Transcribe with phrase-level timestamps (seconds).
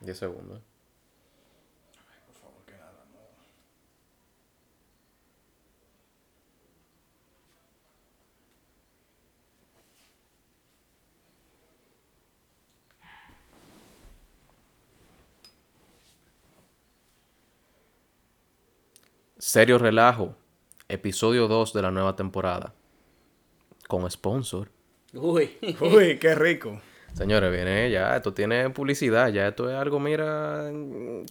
[0.00, 0.62] 10 segundos.
[2.26, 3.18] Por favor, que nada, no.
[19.38, 20.34] Serio Relajo,
[20.88, 22.74] episodio 2 de la nueva temporada.
[23.88, 24.70] Con sponsor.
[25.12, 25.56] Uy.
[25.80, 26.80] Uy, qué rico.
[27.16, 30.70] Señores, viene ya, esto tiene publicidad, ya esto es algo, mira,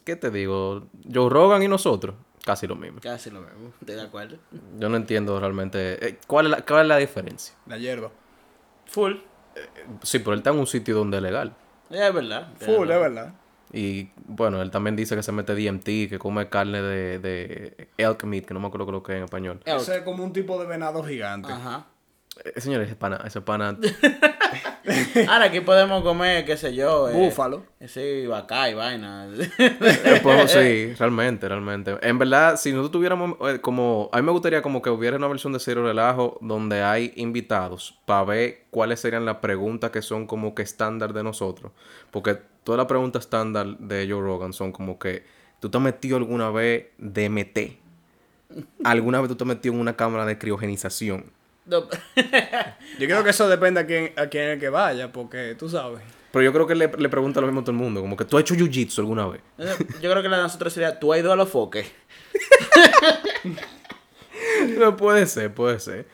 [0.04, 0.88] ¿qué te digo?
[1.14, 3.02] Joe Rogan y nosotros, casi lo mismo.
[3.02, 3.72] Casi lo mismo.
[3.80, 4.38] ¿Estoy de acuerdo?
[4.80, 7.54] Yo no entiendo realmente, eh, ¿cuál es la, cuál es la diferencia?
[7.68, 8.10] La hierba.
[8.88, 9.14] Full.
[10.02, 11.56] Sí, pero él está en un sitio donde es legal.
[11.92, 12.48] Es verdad.
[12.62, 13.34] Full, es verdad.
[13.72, 18.24] Y bueno, él también dice que se mete DMT, que come carne de, de elk
[18.24, 19.60] meat, que no me acuerdo lo que es en español.
[19.66, 21.52] Ese es como un tipo de venado gigante.
[21.52, 21.86] Ajá.
[22.44, 23.78] Eh, señores, ese pana, ese pana
[25.28, 27.10] Ahora aquí podemos comer, qué sé yo.
[27.10, 27.64] eh, Búfalo.
[27.80, 29.28] eh, Sí, vaca y vaina.
[29.58, 31.98] Eh, pues, sí, realmente, realmente.
[32.02, 34.10] En verdad, si nosotros tuviéramos eh, como...
[34.12, 38.00] A mí me gustaría como que hubiera una versión de Cero Relajo donde hay invitados
[38.06, 41.72] para ver cuáles serían las preguntas que son como que estándar de nosotros.
[42.12, 45.24] Porque todas las preguntas estándar de Joe Rogan son como que...
[45.60, 47.58] ¿Tú te has metido alguna vez DMT?
[48.84, 51.26] ¿Alguna vez tú te has metido en una cámara de criogenización?
[51.66, 51.88] No.
[53.00, 55.68] Yo creo que eso depende a quién, a quién es el que vaya, porque tú
[55.70, 56.00] sabes.
[56.32, 58.02] Pero yo creo que le, le pregunta lo mismo a todo el mundo.
[58.02, 59.40] Como que tú has hecho jiu-jitsu alguna vez.
[60.02, 61.90] Yo creo que la de nosotros sería, ¿tú has ido a los foques?
[64.78, 66.08] No, puede ser, puede ser.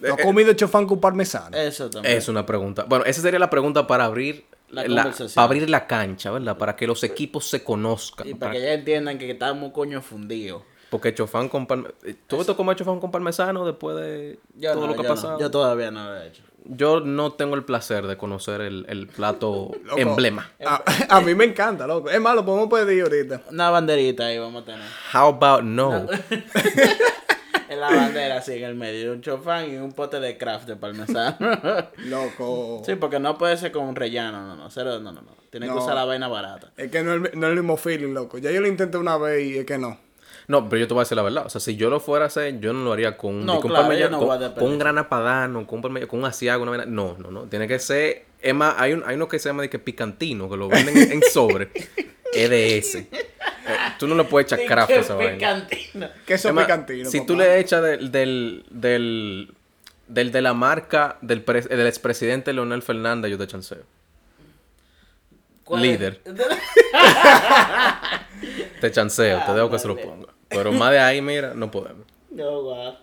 [0.00, 1.56] ¿Tú has comido chofán con parmesano?
[1.56, 2.16] Eso también.
[2.16, 2.84] Es una pregunta.
[2.84, 6.56] Bueno, esa sería la pregunta para abrir La para abrir la cancha, ¿verdad?
[6.56, 8.26] Para que los equipos se conozcan.
[8.28, 10.62] Y Para- para que ya entiendan que estamos coño fundidos.
[10.90, 11.94] Porque chofán con parmesano.
[12.26, 15.08] ¿Tú te comer chofán con parmesano después de Yo todo no, lo que ha yo
[15.08, 15.14] no.
[15.14, 15.38] pasado?
[15.40, 16.42] Yo todavía no lo he hecho.
[16.70, 19.98] Yo no tengo el placer de conocer el, el plato Loco.
[19.98, 20.50] emblema.
[20.64, 22.10] A, a mí me encanta, loco.
[22.10, 23.42] Es más, lo podemos pedir ahorita.
[23.50, 24.86] Una banderita ahí vamos a tener.
[25.14, 26.06] How about no?
[27.70, 29.12] En la bandera así en el medio.
[29.12, 31.36] Un chofán y un pote de craft de parmesano.
[31.98, 32.80] Loco.
[32.86, 34.40] sí, porque no puede ser con un rellano.
[34.46, 34.70] No, no.
[34.70, 35.32] Cero, no, no, no.
[35.50, 35.78] Tiene que No.
[35.82, 36.72] usar la vaina barata.
[36.78, 38.38] Es que no es, no es el mismo feeling, loco.
[38.38, 39.98] Ya yo lo intenté una vez y es que no.
[40.48, 41.44] No, pero yo te voy a decir la verdad.
[41.46, 43.70] O sea, si yo lo fuera a hacer, yo no lo haría con, No, con,
[43.70, 46.86] claro, parmellano- yo no con- un grana padano, con un, con un asiago, una vaina.
[46.86, 47.42] No, no, no.
[47.42, 48.24] Tiene que ser.
[48.40, 51.12] Es más, hay, un, hay uno que se llama de que picantino, que lo venden
[51.12, 51.68] en, sobre.
[52.32, 53.08] ese.
[53.10, 53.26] Eh,
[53.98, 55.34] tú no le puedes echar craft a esa vaina.
[55.34, 56.08] Picantino.
[56.26, 57.10] Queso Es más, picantino.
[57.10, 57.26] Si papá.
[57.26, 59.52] tú le echas del, del, del,
[60.06, 63.82] del de la marca del, pres- del expresidente Leonel Fernández, yo te chanceo.
[65.64, 66.22] ¿Cuál Líder.
[66.24, 66.34] es?
[68.80, 70.28] Te chanceo, te dejo que se lo ponga.
[70.48, 72.06] Pero más de ahí, mira, no podemos.
[72.30, 72.94] No, guau.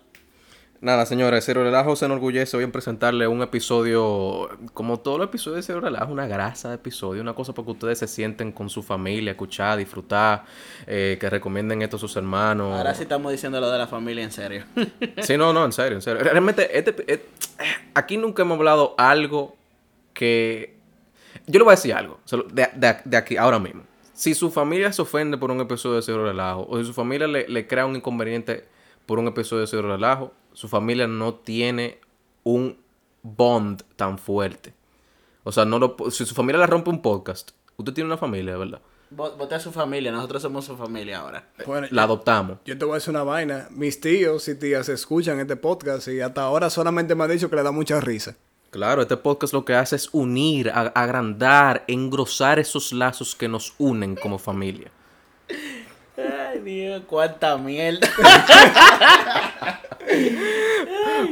[0.82, 5.58] Nada, señores, Cero Relajo se enorgullece hoy en presentarle un episodio, como todos los episodios
[5.58, 8.70] de Cero Relajo, una grasa de episodio, una cosa para que ustedes se sienten con
[8.70, 10.44] su familia, escuchar, disfrutar,
[10.86, 12.78] eh, que recomienden esto a sus hermanos.
[12.78, 14.66] Ahora sí estamos diciendo lo de la familia en serio.
[15.24, 16.22] Sí, no, no, en serio, en serio.
[16.24, 17.26] Realmente, este, eh,
[17.96, 19.56] aquí nunca hemos hablado algo
[20.14, 20.76] que...
[21.48, 22.20] Yo le voy a decir algo,
[22.52, 23.84] de, de- de aquí, ahora mismo.
[24.16, 27.28] Si su familia se ofende por un episodio de Cero Relajo, o si su familia
[27.28, 28.66] le, le crea un inconveniente
[29.06, 32.00] por un episodio de Cero Relajo, su familia no tiene
[32.44, 32.78] un
[33.24, 34.74] bond tan fuerte.
[35.44, 38.58] O sea, no lo, si su familia le rompe un podcast, usted tiene una familia,
[38.58, 38.82] ¿verdad?
[39.12, 41.50] Vo- Vote a su familia, nosotros somos su familia ahora.
[41.68, 42.58] Bueno, La adoptamos.
[42.66, 43.68] yo te voy a decir una vaina.
[43.70, 47.56] Mis tíos y tías escuchan este podcast y hasta ahora solamente me han dicho que
[47.58, 48.36] le da mucha risa.
[48.76, 54.18] Claro, este podcast lo que hace es unir, agrandar, engrosar esos lazos que nos unen
[54.18, 54.92] como familia.
[56.18, 58.06] Ay, Dios, cuánta mierda.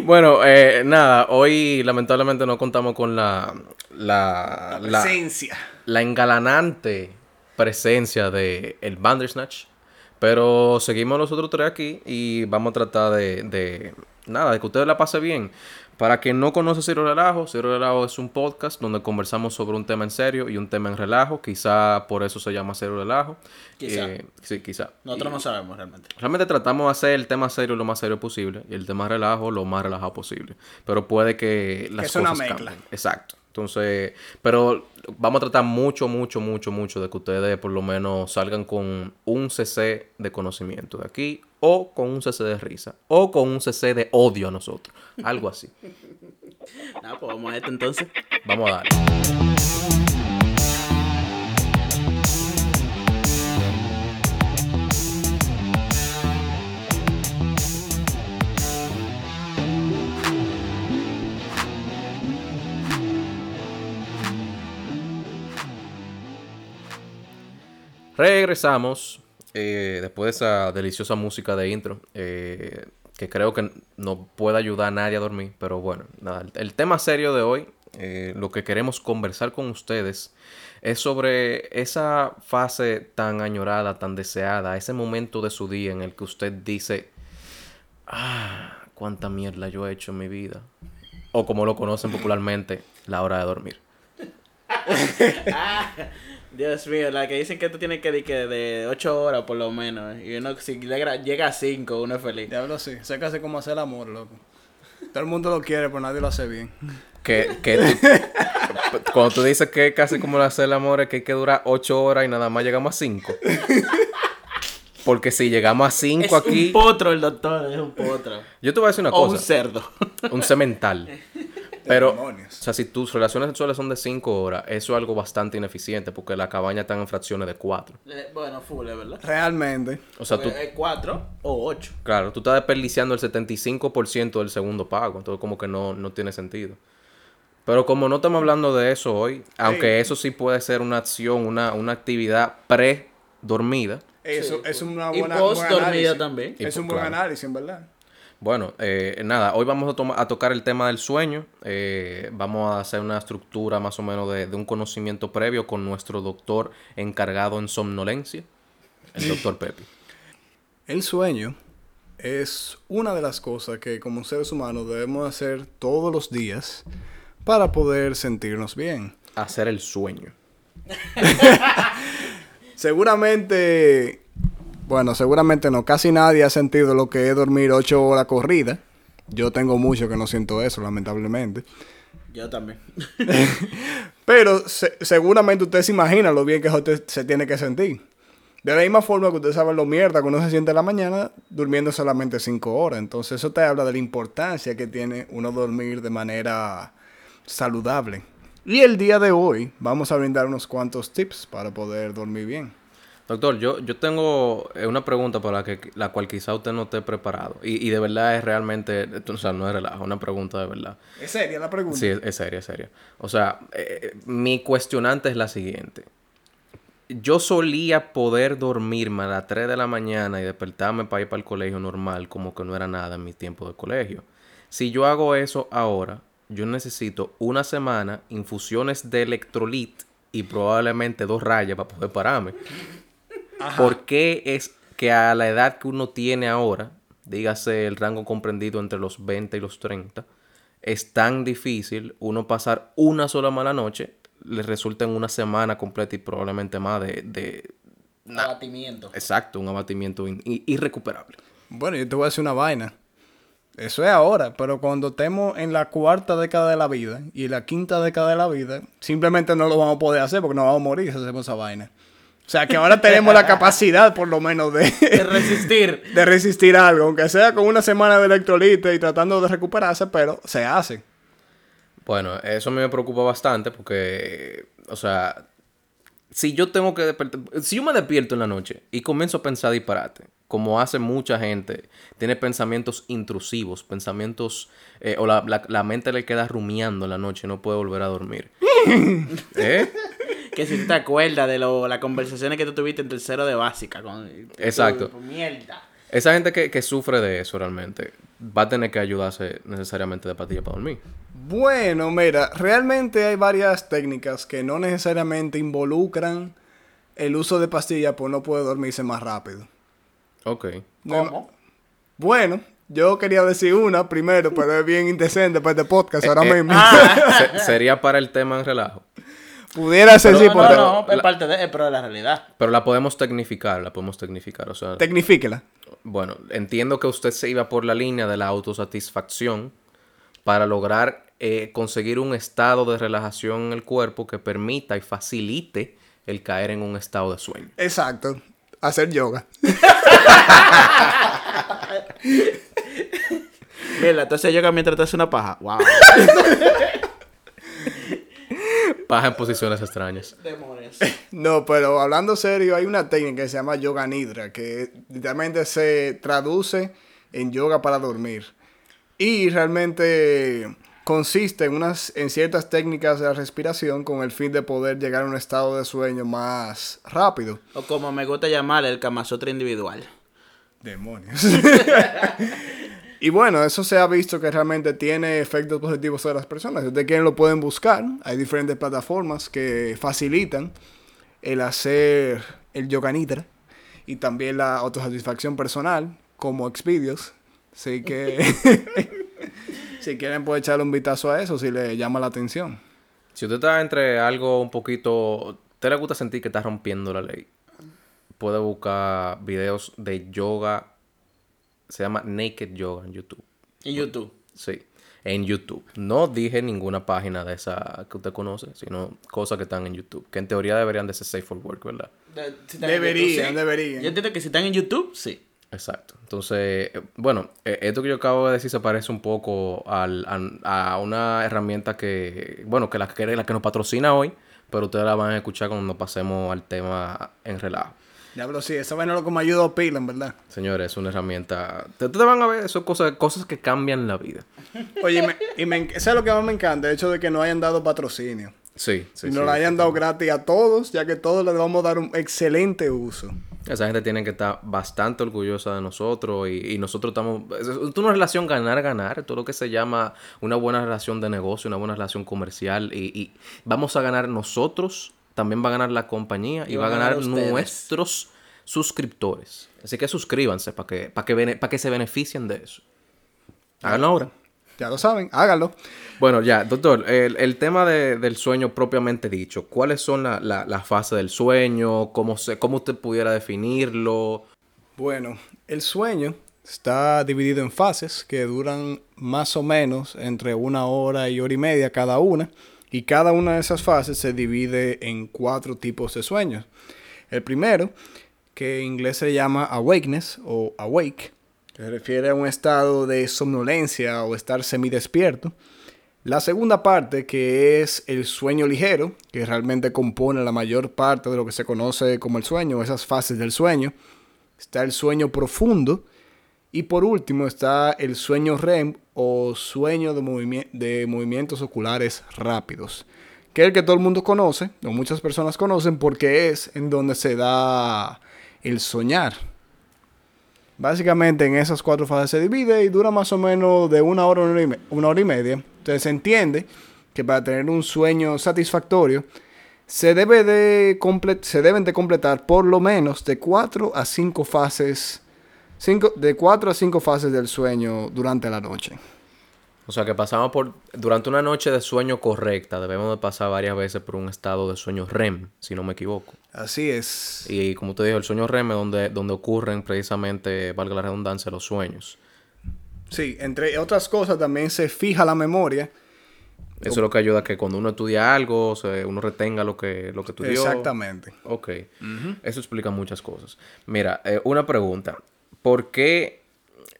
[0.06, 3.54] Bueno, eh, nada, hoy lamentablemente no contamos con la,
[3.92, 5.56] la, la, Presencia.
[5.86, 7.12] la engalanante
[7.56, 9.66] presencia de el Bandersnatch.
[10.20, 13.94] Pero seguimos nosotros tres aquí y vamos a tratar de, de
[14.26, 15.52] nada, de que ustedes la pasen bien.
[15.98, 19.86] Para quien no conoce Cero Relajo, Cero Relajo es un podcast donde conversamos sobre un
[19.86, 21.42] tema en serio y un tema en relajo.
[21.42, 23.38] Quizá por eso se llama Cero Relajo.
[23.78, 24.06] Quizá.
[24.10, 24.92] Eh, sí, quizá.
[25.04, 26.10] Nosotros no sabemos realmente.
[26.18, 29.52] Realmente tratamos de hacer el tema serio lo más serio posible y el tema relajo
[29.52, 30.56] lo más relajado posible.
[30.86, 32.72] Pero puede que las es una cosas mezcla.
[32.72, 32.88] cambien.
[32.92, 33.36] Exacto.
[33.54, 34.88] Entonces, pero
[35.20, 39.14] vamos a tratar mucho, mucho, mucho, mucho de que ustedes por lo menos salgan con
[39.26, 43.62] un cc de conocimiento de aquí o con un cc de risa o con un
[43.62, 44.96] cc de odio a nosotros.
[45.24, 45.70] Algo así.
[47.04, 48.08] Nada, pues vamos a esto entonces.
[48.44, 50.03] Vamos a darle.
[68.18, 69.22] Regresamos
[69.54, 72.86] eh, después de esa deliciosa música de intro, eh,
[73.18, 76.98] que creo que no puede ayudar a nadie a dormir, pero bueno, nada, el, tema
[77.00, 77.68] serio de hoy,
[78.00, 80.34] eh, lo que queremos conversar con ustedes
[80.82, 86.16] es sobre esa fase tan añorada, tan deseada, ese momento de su día en el
[86.16, 87.10] que usted dice,
[88.08, 90.62] ah, cuánta mierda yo he hecho en mi vida.
[91.32, 93.80] O como lo conocen popularmente, la hora de dormir.
[96.56, 99.58] Dios mío, la que dicen que tú tienes que ir que de 8 horas por
[99.58, 100.18] lo menos.
[100.22, 102.50] Y uno, si llega llega a 5, uno es feliz.
[102.50, 104.36] Diablo sí, sé casi como hacer el amor, loco.
[105.12, 106.72] Todo el mundo lo quiere, pero nadie lo hace bien.
[107.24, 111.18] Que, que tú- cuando tú dices que es casi como hacer el amor, es que
[111.18, 113.34] hay que durar 8 horas y nada más llegamos a 5.
[115.06, 118.42] Porque si llegamos a 5 Es aquí, un potro el doctor, es un potro.
[118.62, 119.84] yo te voy a decir una O un cosa, cerdo.
[120.32, 121.10] un cemental.
[121.86, 122.60] Pero, Demonios.
[122.60, 126.12] o sea, si tus relaciones sexuales son de 5 horas, eso es algo bastante ineficiente
[126.12, 127.98] porque la cabaña está en fracciones de 4.
[128.08, 129.20] Eh, bueno, full, verdad.
[129.24, 130.00] Realmente.
[130.20, 131.92] O sea, tú, Es 4 o 8.
[132.04, 136.32] claro, tú estás desperdiciando el 75% del segundo pago, entonces como que no, no tiene
[136.32, 136.76] sentido.
[137.66, 141.46] Pero como no estamos hablando de eso hoy, aunque eso sí puede ser una acción,
[141.48, 145.38] una, una actividad pre-dormida, Eso Sí, es una y buena.
[145.38, 146.18] post buen dormida análisis.
[146.18, 146.56] también.
[146.60, 147.24] Y Es un pues, buen claro.
[147.24, 147.88] análisis, en verdad.
[148.44, 151.46] Bueno, eh, nada, hoy vamos a, tocar el tema del sueño.
[151.64, 155.86] eh, vamos a hacer una estructura más o menos de, de un conocimiento previo con
[155.86, 158.44] nuestro doctor encargado en somnolencia,
[159.14, 159.84] el doctor Pepe.
[160.88, 161.56] El sueño
[162.18, 166.84] es una de las cosas que como seres humanos debemos hacer todos los días
[167.46, 169.16] para poder sentirnos bien.
[169.36, 170.34] Hacer el sueño.
[172.76, 174.23] Seguramente,
[174.88, 178.80] bueno, seguramente no, casi nadie ha sentido lo que es dormir ocho horas corridas.
[179.28, 181.64] Yo tengo mucho que no siento eso, lamentablemente.
[182.34, 182.80] Yo también.
[184.26, 188.02] Pero se- seguramente usted se imagina lo bien que usted se tiene que sentir.
[188.64, 190.82] De la misma forma que usted sabe lo mierda que uno se siente en la
[190.82, 193.00] mañana durmiendo solamente cinco horas.
[193.00, 196.94] Entonces eso te habla de la importancia que tiene uno dormir de manera
[197.46, 198.24] saludable.
[198.66, 202.74] Y el día de hoy vamos a brindar unos cuantos tips para poder dormir bien.
[203.28, 206.84] Doctor, yo, yo tengo eh, una pregunta para la, que, la cual quizá usted no
[206.84, 207.56] esté preparado.
[207.64, 210.98] Y, y de verdad es realmente, o sea, no es relajo, una pregunta de verdad.
[211.22, 211.98] ¿Es seria la pregunta?
[211.98, 212.90] Sí, es, es seria, es seria.
[213.20, 216.04] O sea, eh, mi cuestionante es la siguiente.
[217.08, 221.38] Yo solía poder dormirme a las 3 de la mañana y despertarme para ir para
[221.40, 224.24] el colegio normal, como que no era nada en mi tiempo de colegio.
[224.68, 231.42] Si yo hago eso ahora, yo necesito una semana, infusiones de electrolit y probablemente dos
[231.42, 232.54] rayas para poder pararme.
[233.78, 236.92] ¿Por qué es que a la edad que uno tiene ahora,
[237.26, 240.26] dígase el rango comprendido entre los 20 y los 30,
[240.82, 246.16] es tan difícil uno pasar una sola mala noche, le resulta en una semana completa
[246.16, 247.74] y probablemente más de, de-
[248.38, 249.12] Abatimiento.
[249.14, 251.38] exacto, un abatimiento irrecuperable.
[251.70, 252.94] Bueno, yo te voy a decir una vaina.
[253.76, 257.66] Eso es ahora, pero cuando estemos en la cuarta década de la vida y la
[257.66, 260.82] quinta década de la vida, simplemente no lo vamos a poder hacer porque nos vamos
[260.82, 261.90] a morir si hacemos esa vaina.
[262.46, 266.04] O sea que ahora tenemos la capacidad, por lo menos, De de, resistir.
[266.14, 270.40] de resistir algo, aunque sea con una semana de electrolite y tratando de recuperarse, pero
[270.46, 271.02] se hace.
[272.06, 275.48] Bueno, eso a mí me preocupa bastante porque, o sea,
[276.32, 279.42] si yo tengo que despertar, si yo me despierto en la noche y comienzo a
[279.44, 284.70] pensar disparate, como hace mucha gente, tiene pensamientos intrusivos, pensamientos,
[285.00, 287.78] eh, o la, la- la mente le queda rumiando en la noche y no puede
[287.78, 288.52] volver a dormir.
[289.56, 289.90] ¿Eh?
[290.56, 293.56] Que si tú te acuerdas de lo, las conversaciones que tú tuviste en tercero de
[293.56, 294.02] básica.
[294.02, 295.10] Con, Exacto.
[295.20, 295.82] Mierda.
[296.10, 298.14] Esa gente que, que sufre de eso realmente
[298.56, 301.00] va a tener que ayudarse necesariamente de pastillas para dormir.
[301.48, 306.54] Bueno, mira, realmente hay varias técnicas que no necesariamente involucran
[307.16, 309.68] el uso de pastillas por no poder dormirse más rápido.
[310.46, 310.68] Ok.
[311.08, 311.50] ¿Cómo?
[312.18, 316.54] Bueno, yo quería decir una primero, pero es bien indecente para este podcast ahora eh,
[316.64, 316.80] mismo.
[317.54, 319.03] Se- sería para el tema en relajo.
[319.76, 320.76] Pudiera ser, No, sí, no, porque...
[320.76, 322.48] no, es la- parte de, es pero de la realidad.
[322.58, 324.70] Pero la podemos tecnificar, la podemos tecnificar.
[324.70, 325.64] O sea, Tecnifíquela.
[326.04, 329.72] bueno, entiendo que usted se iba por la línea de la autosatisfacción
[330.44, 335.98] para lograr eh, conseguir un estado de relajación en el cuerpo que permita y facilite
[336.28, 337.70] el caer en un estado de sueño.
[337.78, 338.40] Exacto.
[338.80, 339.46] Hacer yoga.
[344.02, 345.58] Mira, entonces yo mientras te hace una paja.
[345.62, 345.80] Wow.
[349.14, 350.36] Paja en posiciones extrañas.
[350.44, 350.98] Demonios.
[351.32, 356.18] No, pero hablando serio, hay una técnica que se llama yoga nidra, que literalmente se
[356.20, 356.92] traduce
[357.32, 358.56] en yoga para dormir.
[359.20, 364.64] Y realmente consiste en, unas, en ciertas técnicas de la respiración con el fin de
[364.64, 367.60] poder llegar a un estado de sueño más rápido.
[367.76, 370.04] O como me gusta llamar, el Kamasotra individual.
[370.82, 371.44] Demonios.
[373.24, 376.84] y bueno, eso se ha visto que realmente tiene efectos positivos sobre las personas.
[376.84, 378.04] Si ustedes quieren lo pueden buscar.
[378.22, 380.74] Hay diferentes plataformas que facilitan
[381.42, 383.46] el hacer el yoga nidra
[384.06, 387.32] y también la autosatisfacción personal como Xvideos.
[387.74, 388.44] Así que
[390.02, 392.78] si quieren pueden echarle un vistazo a eso si les llama la atención.
[393.32, 395.62] Si usted está entre algo un poquito...
[395.80, 397.48] ¿Te le gusta sentir que está rompiendo la ley?
[398.38, 400.93] Puede buscar videos de yoga.
[401.94, 403.44] Se llama Naked Yoga en YouTube.
[403.84, 404.32] En YouTube.
[404.56, 404.82] Sí,
[405.24, 405.84] en YouTube.
[405.96, 410.28] No dije ninguna página de esa que usted conoce, sino cosas que están en YouTube.
[410.32, 412.10] Que en teoría deberían de ser safe for work, ¿verdad?
[412.34, 413.56] De- si Deberían, YouTube, sí.
[413.56, 414.02] deberían.
[414.02, 415.46] Yo entiendo que si están en YouTube, sí.
[415.72, 416.16] Exacto.
[416.22, 420.26] Entonces, eh, bueno, eh, esto que yo acabo de decir se parece un poco al,
[420.64, 424.32] a, a una herramienta que, bueno, que la, que la que nos patrocina hoy,
[424.70, 427.94] pero ustedes la van a escuchar cuando pasemos al tema en relajo.
[428.36, 430.36] Diablo, sí, esa vaina lo que me ayuda a pila, en verdad.
[430.50, 431.86] Señores, es una herramienta...
[431.88, 434.44] Ustedes van a ver, son cosas, cosas que cambian la vida.
[435.04, 437.20] Oye, y me, y me, eso es lo que más me encanta, el hecho de
[437.20, 438.52] que no hayan dado patrocinio.
[438.76, 439.36] Sí, sí, y sí.
[439.38, 442.10] nos la hayan dado gratis a todos, ya que todos les vamos a dar un
[442.16, 443.30] excelente uso.
[443.68, 447.44] Esa gente tiene que estar bastante orgullosa de nosotros y, y nosotros estamos...
[447.60, 451.68] Es, es una relación ganar-ganar, todo lo que se llama una buena relación de negocio,
[451.68, 456.08] una buena relación comercial y, y vamos a ganar nosotros, también va a ganar la
[456.08, 458.30] compañía y, va a ganar, nuestros
[458.66, 459.70] suscriptores.
[459.84, 462.82] Así que suscríbanse para que, para que, para que se beneficien de eso.
[463.82, 464.32] Háganlo ahora.
[464.80, 465.72] Ya lo saben, háganlo.
[466.20, 470.66] Bueno, ya, doctor, el, el tema de- del sueño propiamente dicho, ¿cuáles son las la,
[470.66, 472.12] la fases del sueño?
[472.12, 474.46] ¿Cómo, se, ¿Cómo usted pudiera definirlo?
[474.98, 475.38] Bueno,
[475.68, 481.40] el sueño está dividido en fases que duran más o menos entre una hora y
[481.40, 482.50] hora y media cada una.
[482.94, 486.66] Y cada una de esas fases se divide en cuatro tipos de sueños.
[487.32, 487.90] El primero,
[488.54, 491.34] que en inglés se llama awakeness o awake,
[491.76, 495.54] se refiere a un estado de somnolencia o estar semidespierto.
[496.24, 501.36] La segunda parte, que es el sueño ligero, que realmente compone la mayor parte de
[501.36, 503.92] lo que se conoce como el sueño, esas fases del sueño.
[504.60, 506.06] Está el sueño profundo.
[506.76, 513.06] Y por último está el sueño REM o sueño de, de movimientos oculares rápidos.
[513.54, 516.90] Que es el que todo el mundo conoce, o muchas personas conocen, porque es en
[516.90, 518.20] donde se da
[518.64, 519.36] el soñar.
[520.80, 524.42] Básicamente en esas cuatro fases se divide y dura más o menos de una hora
[524.90, 525.54] una hora y, media.
[525.54, 526.66] Entonces se entiende
[527.14, 529.24] que para tener un sueño satisfactorio
[529.86, 530.98] se, de
[531.42, 535.23] se deben de completar por lo menos de 4 a 5 fases,
[535.84, 538.98] cinco, de 4 a 5 fases del sueño durante la noche.
[539.86, 540.74] O sea, que pasamos por...
[540.94, 544.78] Durante una noche de sueño correcta, debemos de pasar varias veces por un estado de
[544.78, 546.34] sueño REM, si no me equivoco.
[546.54, 547.46] Así es.
[547.50, 551.52] Y como te dijo, el sueño REM es donde, donde ocurren precisamente, valga la redundancia,
[551.52, 552.18] los sueños.
[553.10, 555.92] Sí, entre otras cosas también se fija la memoria.
[556.80, 559.76] Eso es lo que ayuda a que cuando uno estudia algo, se- uno retenga lo
[559.76, 560.52] que, lo que estudió.
[560.52, 561.34] Exactamente.
[561.44, 561.70] Ok.
[562.42, 563.58] Eso explica muchas cosas.
[563.86, 565.18] Mira, eh, una pregunta.
[565.64, 566.44] ¿Por qué,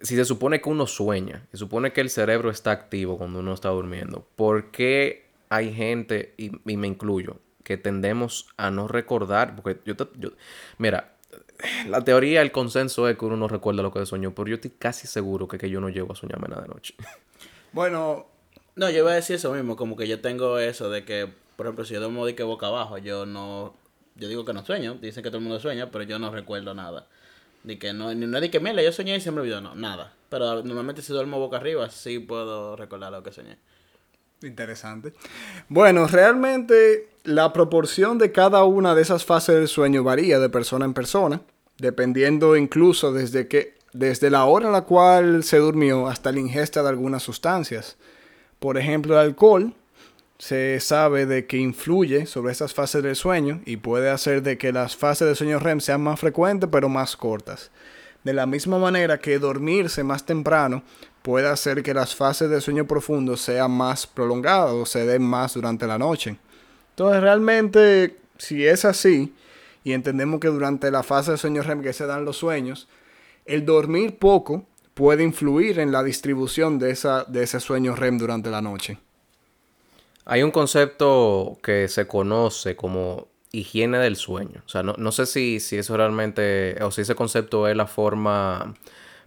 [0.02, 3.54] si se supone que uno sueña, se supone que el cerebro está activo cuando uno
[3.54, 9.56] está durmiendo, ¿por qué hay gente, y, y me incluyo, que tendemos a no recordar?
[9.58, 10.32] Porque yo, te- yo-
[10.80, 11.16] mira,
[11.88, 14.72] la teoría, el consenso es que uno no recuerda lo que soñó, pero yo estoy
[14.72, 16.96] casi seguro que, que yo no llego a soñarme nada de noche.
[17.72, 18.28] Bueno,
[18.76, 21.66] No, yo iba a decir eso mismo, como que yo tengo eso de que, por
[21.68, 23.76] ejemplo, si yo duermo de que boca abajo, yo no,
[24.16, 26.74] yo digo que no sueño, dicen que todo el mundo sueña, pero yo no recuerdo
[26.74, 27.08] nada.
[27.64, 30.14] De que no, no de que, mira, yo soñé y siempre olvidó, no, nada.
[30.30, 33.58] Pero normalmente si duermo boca arriba, sí puedo recordar lo que soñé.
[34.42, 35.14] Interesante.
[35.70, 40.86] Bueno, realmente la proporción de cada una de esas fases del sueño varía de persona
[40.86, 41.42] en persona,
[41.78, 46.84] dependiendo incluso desde que desde la hora en la cual se durmió hasta la ingesta
[46.84, 47.98] de algunas sustancias.
[48.60, 49.76] Por ejemplo, el alcohol
[50.38, 54.72] se sabe de que influye sobre esas fases del sueño y puede hacer de que
[54.74, 57.72] las fases del sueño REM sean más frecuentes pero más cortas.
[58.24, 60.84] De la misma manera que dormirse más temprano
[61.22, 65.54] puede hacer que las fases de sueño profundo sean más prolongadas o se den más
[65.54, 66.38] durante la noche.
[66.92, 69.34] Entonces realmente, si es así,
[69.84, 72.88] y entendemos que durante la fase de sueño REM que se dan los sueños,
[73.46, 78.50] el dormir poco puede influir en la distribución de, esa, de ese sueño REM durante
[78.50, 79.00] la noche.
[80.26, 84.62] Hay un concepto que se conoce como higiene del sueño.
[84.66, 87.88] O sea, no, no sé si, si eso realmente, o si ese concepto es la
[87.88, 88.74] forma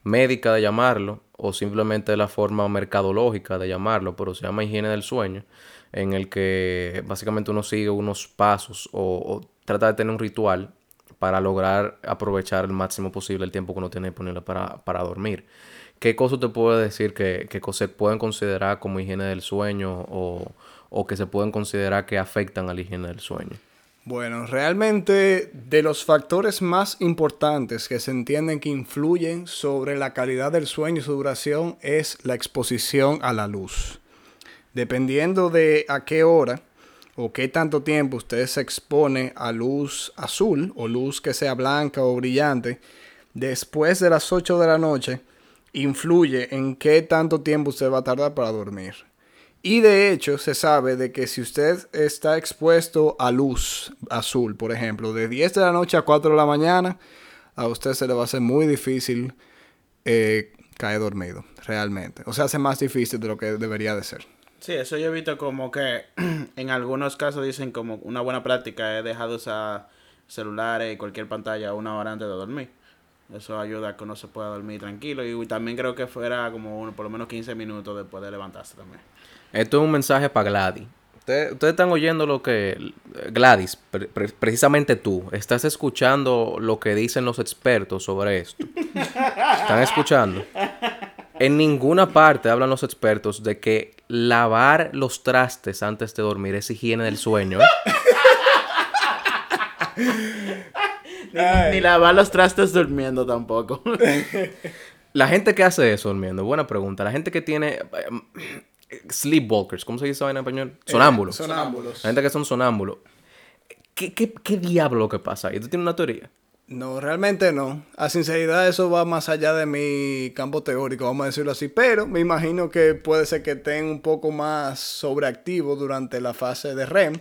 [0.03, 5.03] médica de llamarlo o simplemente la forma mercadológica de llamarlo, pero se llama higiene del
[5.03, 5.45] sueño,
[5.93, 10.71] en el que básicamente uno sigue unos pasos o, trata de tener un ritual
[11.19, 15.45] para lograr aprovechar el máximo posible el tiempo que uno tiene disponible para, para dormir.
[15.99, 20.07] ¿Qué cosas te puedo decir que, que se pueden considerar como higiene del sueño
[20.99, 23.57] o que se pueden considerar que afectan a la higiene del sueño?
[24.07, 30.53] Bueno, realmente de los factores más importantes que se entienden que influyen sobre la calidad
[30.53, 34.01] del sueño y su duración es la exposición a la luz.
[34.73, 36.63] Dependiendo de a qué hora
[37.15, 42.03] o qué tanto tiempo usted se expone a luz azul o luz que sea blanca
[42.03, 42.81] o brillante,
[43.35, 45.21] después de las 8 de la noche,
[45.75, 48.95] influye en qué tanto tiempo usted va a tardar para dormir.
[49.67, 54.71] Y de hecho se sabe de que si usted está expuesto a luz azul, por
[54.71, 57.01] ejemplo, de 10 de la noche a 4 de la mañana,
[57.57, 59.35] a usted se le va a hacer muy difícil
[60.05, 62.23] eh, caer dormido, realmente.
[62.27, 64.25] O sea, hace más difícil de lo que debería de ser.
[64.61, 66.05] Sí, eso yo he visto como que
[66.55, 69.89] en algunos casos dicen como una buena práctica es dejar de usar
[70.29, 72.71] celulares y cualquier pantalla una hora antes de dormir.
[73.35, 76.81] Eso ayuda a que uno se pueda dormir tranquilo y también creo que fuera como
[76.81, 79.01] uno, por lo menos 15 minutos después de levantarse también.
[79.53, 80.85] Esto es un mensaje para Gladys.
[81.19, 82.93] Ustedes, ustedes están oyendo lo que...
[83.33, 88.65] Gladys, pre- pre- precisamente tú, estás escuchando lo que dicen los expertos sobre esto.
[88.95, 90.45] ¿Están escuchando?
[91.39, 96.71] En ninguna parte hablan los expertos de que lavar los trastes antes de dormir es
[96.71, 97.59] higiene del sueño.
[97.61, 97.65] ¿eh?
[101.33, 103.83] Ni, ni lavar los trastes durmiendo tampoco.
[105.13, 107.03] La gente que hace eso durmiendo, buena pregunta.
[107.05, 107.81] La gente que tiene
[109.11, 110.79] sleepwalkers, ¿cómo se dice en español?
[110.85, 111.37] Sonámbulos.
[111.37, 112.03] Sonámbulos.
[112.05, 112.99] La gente que son sonámbulos.
[113.95, 115.59] ¿Qué, qué, qué diablo que pasa ahí?
[115.61, 116.31] ¿Tú tienes una teoría?
[116.69, 117.85] No, realmente no.
[117.97, 121.69] A sinceridad eso va más allá de mi campo teórico, vamos a decirlo así.
[121.69, 126.75] Pero me imagino que puede ser que estén un poco más sobreactivos durante la fase
[126.75, 127.15] de REM.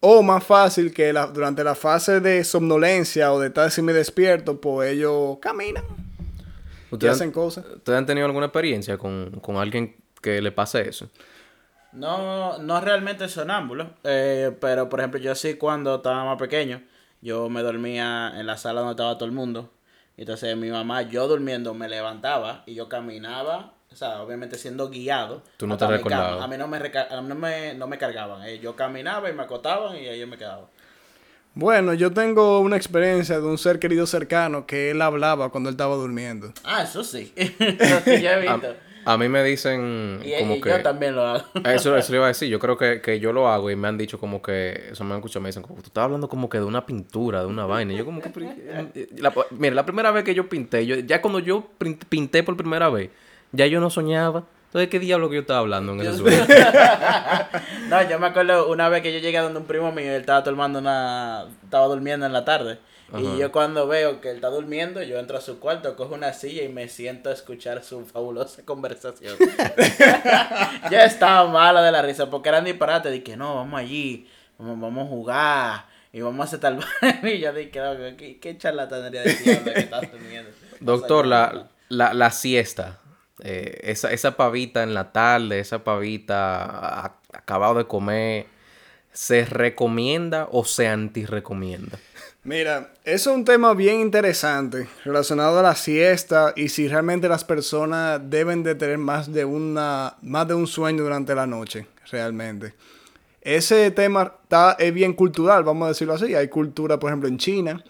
[0.00, 4.60] O más fácil que la- durante la fase de somnolencia o de estar semi despierto,
[4.60, 5.82] pues ellos caminan
[6.90, 7.64] y ¿Ustedes hacen han, cosas.
[7.74, 11.08] ¿Ustedes han tenido alguna experiencia con, con alguien que le pase eso?
[11.92, 16.82] No, no realmente sonámbulo, eh, pero por ejemplo yo sí cuando estaba más pequeño,
[17.22, 19.70] yo me dormía en la sala donde estaba todo el mundo.
[20.16, 25.42] Entonces mi mamá, yo durmiendo, me levantaba y yo caminaba, o sea, obviamente siendo guiado.
[25.56, 26.42] Tú no te mi recordabas.
[26.42, 29.32] A mí no me, a mí no me, no me cargaban, eh, yo caminaba y
[29.32, 30.68] me acotaban y ahí yo me quedaba.
[31.54, 35.74] Bueno, yo tengo una experiencia de un ser querido cercano que él hablaba cuando él
[35.74, 36.52] estaba durmiendo.
[36.62, 38.76] Ah, eso sí, eso sí yo he visto.
[39.10, 40.68] A mí me dicen y como y que...
[40.68, 41.44] yo también lo hago.
[41.64, 42.48] Eso, eso le iba a decir.
[42.48, 44.88] Yo creo que, que yo lo hago y me han dicho como que...
[44.92, 45.42] Eso me han escuchado.
[45.42, 45.76] Me dicen como...
[45.76, 47.94] Tú estás hablando como que de una pintura, de una vaina.
[47.94, 48.30] Y yo como que...
[49.16, 50.84] la- mira, la primera vez que yo pinté...
[50.84, 51.66] Yo, ya cuando yo
[52.08, 53.10] pinté por primera vez...
[53.52, 54.44] Ya yo no soñaba.
[54.66, 56.44] Entonces, ¿qué diablo que yo estaba hablando en ese sueño?
[57.88, 60.20] No, yo me acuerdo una vez que yo llegué a donde un primo mío, él
[60.20, 61.46] estaba tomando una...
[61.64, 62.78] Estaba durmiendo en la tarde.
[63.10, 63.20] Ajá.
[63.20, 66.32] Y yo cuando veo que él está durmiendo, yo entro a su cuarto, cojo una
[66.34, 69.36] silla y me siento a escuchar su fabulosa conversación.
[70.90, 73.12] yo estaba mala de la risa porque eran disparates.
[73.12, 76.80] Dije, no, vamos allí, vamos, vamos a jugar y vamos a hacer tal...
[77.22, 80.50] y yo dije, "No, ¿qué, qué charlatanería de que estás durmiendo?
[80.80, 82.98] Doctor, O sea, la, la, la siesta.
[83.42, 88.46] eh, esa, esa pavita en la tarde, esa pavita a- acabado de comer,
[89.12, 91.98] ¿se recomienda o se anti-recomienda?
[92.44, 97.44] Mira, eso es un tema bien interesante relacionado a la siesta y si realmente las
[97.44, 102.74] personas deben de tener más de una más de un sueño durante la noche, realmente.
[103.42, 106.34] Ese tema está, es bien cultural, vamos a decirlo así.
[106.34, 107.84] Hay cultura, por ejemplo, en China,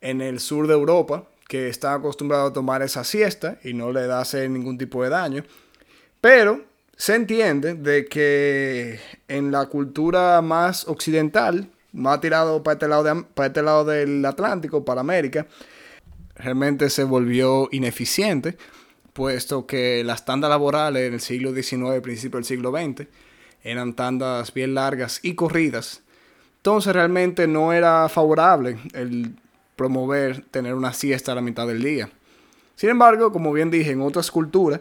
[0.00, 4.06] en el sur de Europa, que están acostumbrados a tomar esa siesta y no le
[4.06, 5.44] da hacer ningún tipo de daño.
[6.20, 6.62] Pero
[6.96, 13.22] se entiende de que en la cultura más occidental, más tirado para este lado, de,
[13.34, 15.46] para este lado del Atlántico, para América,
[16.36, 18.56] realmente se volvió ineficiente,
[19.12, 23.06] puesto que las tandas laborales en el siglo XIX, principio del siglo XX,
[23.62, 26.02] eran tandas bien largas y corridas.
[26.58, 29.34] Entonces realmente no era favorable el
[29.76, 32.10] promover tener una siesta a la mitad del día.
[32.76, 34.80] Sin embargo, como bien dije, en otras culturas,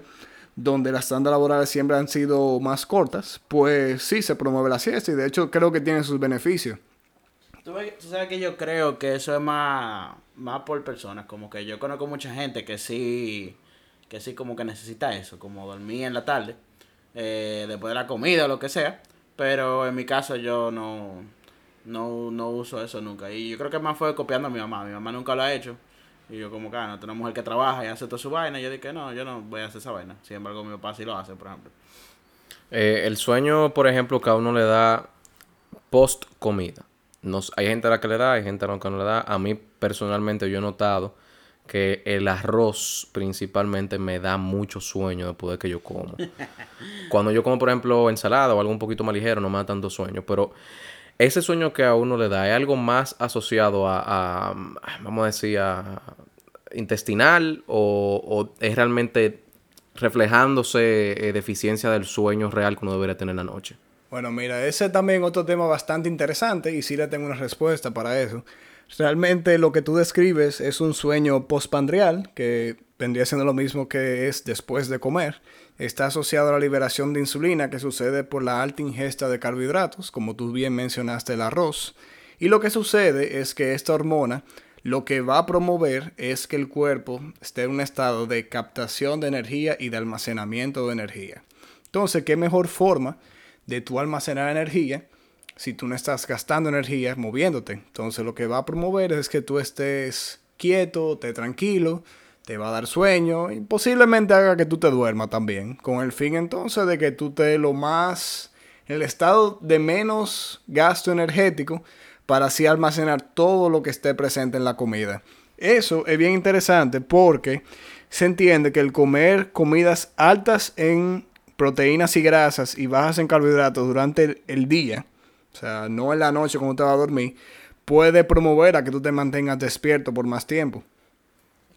[0.56, 5.12] donde las tandas laborales siempre han sido más cortas, pues sí se promueve la siesta
[5.12, 6.80] y de hecho creo que tiene sus beneficios.
[7.67, 11.25] Tú, sabes que yo creo que eso es más, más por personas.
[11.25, 13.58] Como que yo conozco mucha gente que sí,
[14.08, 16.56] que sí como que necesita eso, como dormir en la tarde,
[17.13, 19.03] eh, después de la comida o lo que sea.
[19.36, 21.25] Pero en mi caso yo no,
[21.84, 23.30] no, no uso eso nunca.
[23.32, 24.86] Y yo creo que más fue copiando a mi mamá.
[24.86, 25.75] Mi mamá nunca lo ha hecho.
[26.30, 28.30] Y yo como que, ah, no, tengo una mujer que trabaja y hace toda su
[28.30, 28.62] vaina.
[28.62, 30.15] Y yo dije, no, yo no voy a hacer esa vaina.
[30.21, 31.71] Sin embargo, mi papá sí lo hace, por ejemplo.
[32.71, 35.10] Eh, el sueño, por ejemplo, que a uno le da
[35.89, 36.87] post comida.
[37.21, 39.03] Nos, hay gente a la que le da, hay gente a la que no le
[39.03, 39.21] da.
[39.21, 41.15] A mí personalmente yo he notado
[41.67, 46.15] que el arroz principalmente me da mucho sueño después de que yo como.
[47.10, 49.65] Cuando yo como, por ejemplo, ensalada o algo un poquito más ligero, no me da
[49.65, 50.23] tanto sueño.
[50.25, 50.53] Pero
[51.17, 54.56] ese sueño que a uno le da es algo más asociado a, a
[55.01, 56.01] vamos a decir, a
[56.73, 59.43] intestinal o, o es realmente
[59.95, 63.77] reflejándose eh, deficiencia del sueño real que uno debería tener en la noche.
[64.10, 68.22] Bueno, mira, ese también otro tema bastante interesante y sí le tengo una respuesta para
[68.22, 68.46] eso.
[68.98, 74.30] Realmente lo que tú describes es un sueño postpandrial, que vendría siendo lo mismo que
[74.30, 75.41] es después de comer.
[75.78, 80.10] Está asociado a la liberación de insulina que sucede por la alta ingesta de carbohidratos,
[80.10, 81.93] como tú bien mencionaste el arroz.
[82.39, 84.43] Y lo que sucede es que esta hormona
[84.84, 89.20] lo que va a promover es que el cuerpo esté en un estado de captación
[89.20, 91.43] de energía y de almacenamiento de energía.
[91.86, 93.17] Entonces, ¿qué mejor forma
[93.67, 95.06] de tu almacenar energía
[95.56, 97.73] si tú no estás gastando energía moviéndote?
[97.73, 102.03] Entonces, lo que va a promover es que tú estés quieto, estés tranquilo,
[102.43, 106.12] te va a dar sueño y posiblemente haga que tú te duermas también, con el
[106.12, 108.51] fin entonces de que tú te lo más
[108.88, 111.84] el estado de menos gasto energético
[112.25, 115.23] para así almacenar todo lo que esté presente en la comida.
[115.58, 117.63] Eso es bien interesante porque
[118.10, 121.25] se entiende que el comer comidas altas en
[121.58, 125.06] proteínas y grasas y bajas en carbohidratos durante el, día,
[125.54, 127.36] o sea, no en la noche cuando te vas a dormir,
[127.84, 130.84] puede promover a que tú te mantengas despierto por más tiempo.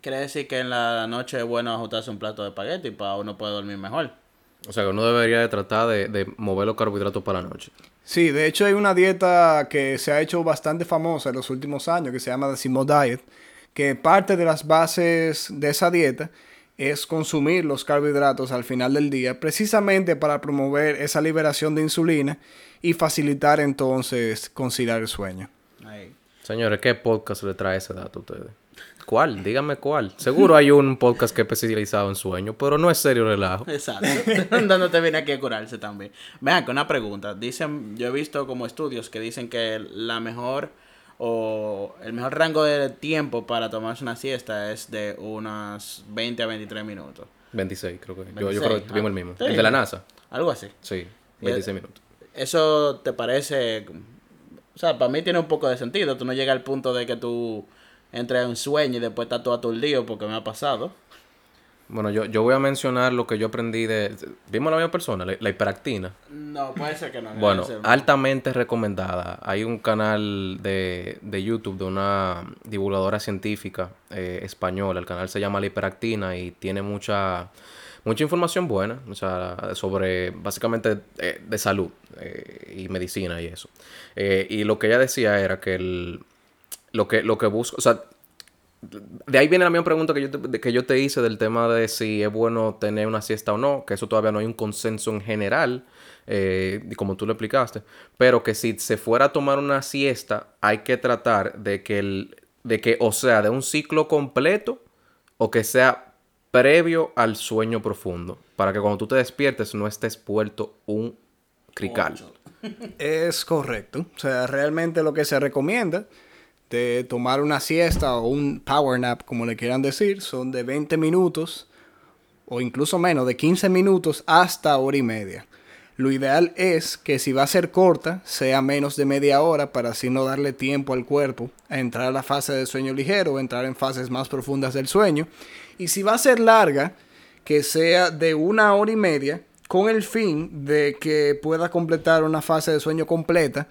[0.02, 3.36] Quiere decir que en la noche es bueno ajustarse un plato de espagueti para uno
[3.36, 4.12] poder dormir mejor.
[4.68, 7.72] O sea, que uno debería de tratar de, de mover los carbohidratos para la noche.
[8.04, 11.88] Sí, de hecho hay una dieta que se ha hecho bastante famosa en los últimos
[11.88, 13.22] años que se llama The Simo Diet,
[13.72, 16.30] que parte de las bases de esa dieta
[16.80, 22.38] es consumir los carbohidratos al final del día, precisamente para promover esa liberación de insulina
[22.80, 25.50] y facilitar entonces conciliar el sueño.
[26.42, 28.50] Señores, ¿qué podcast le trae ese dato a ustedes?
[29.04, 29.44] ¿Cuál?
[29.44, 30.14] Dígame cuál.
[30.16, 33.66] Seguro hay un podcast que es especializado en sueño, pero no es serio relajo.
[33.68, 34.08] Exacto.
[34.50, 36.12] Dándote viene aquí a curarse también.
[36.40, 37.34] Vean, con una pregunta.
[37.34, 40.70] Dicen, yo he visto como estudios que dicen que la mejor
[41.22, 46.46] o el mejor rango de tiempo para tomarse una siesta es de unos 20 a
[46.46, 47.26] 23 minutos.
[47.52, 48.40] 26, creo que.
[48.40, 49.34] yo, yo, creo que tuvimos el mismo.
[49.38, 50.02] El de la NASA.
[50.30, 50.68] Algo así.
[50.80, 51.06] Sí,
[51.42, 52.02] 26 minutos.
[52.32, 53.84] ¿Eso te parece...?
[54.74, 56.16] O sea, para mí tiene un poco de sentido.
[56.16, 57.66] Tú no llegas al punto de que tú
[58.12, 60.90] entre un sueño y después está todo aturdido porque me ha pasado.
[61.92, 64.14] Bueno, yo, yo voy a mencionar lo que yo aprendí de...
[64.50, 65.24] ¿Vimos la misma persona?
[65.24, 66.12] La, hiperactina.
[66.30, 67.34] No, puede ser que no.
[67.34, 69.38] Bueno, altamente recomendada.
[69.42, 75.00] Hay un canal de, de YouTube de una divulgadora científica eh, española.
[75.00, 77.50] El canal se llama La Hiperactina y tiene mucha
[78.02, 83.68] mucha información buena, o sea, sobre básicamente eh, de salud eh, y medicina y eso.
[84.16, 86.20] y lo que ella decía era que el,
[86.92, 88.02] lo que, lo que busco, o sea,
[88.82, 91.68] de ahí viene la misma pregunta que yo, te, que yo te hice del tema
[91.68, 94.54] de si es bueno tener una siesta o no, que eso todavía no hay un
[94.54, 95.84] consenso en general,
[96.26, 97.82] eh, como tú lo explicaste,
[98.16, 102.36] pero que si se fuera a tomar una siesta, hay que tratar de que, el,
[102.62, 104.82] de que o sea, de un ciclo completo
[105.36, 106.14] o que sea
[106.50, 111.16] previo al sueño profundo, para que cuando tú te despiertes no estés vuelto un
[111.74, 112.14] crical.
[112.98, 116.06] Es correcto, o sea, realmente lo que se recomienda
[116.70, 120.96] de tomar una siesta o un power nap, como le quieran decir, son de 20
[120.96, 121.66] minutos
[122.46, 125.46] o incluso menos, de 15 minutos hasta hora y media.
[125.96, 129.90] Lo ideal es que si va a ser corta, sea menos de media hora para
[129.90, 133.38] así no darle tiempo al cuerpo a entrar a la fase de sueño ligero o
[133.38, 135.28] entrar en fases más profundas del sueño.
[135.76, 136.94] Y si va a ser larga,
[137.44, 142.42] que sea de una hora y media con el fin de que pueda completar una
[142.42, 143.68] fase de sueño completa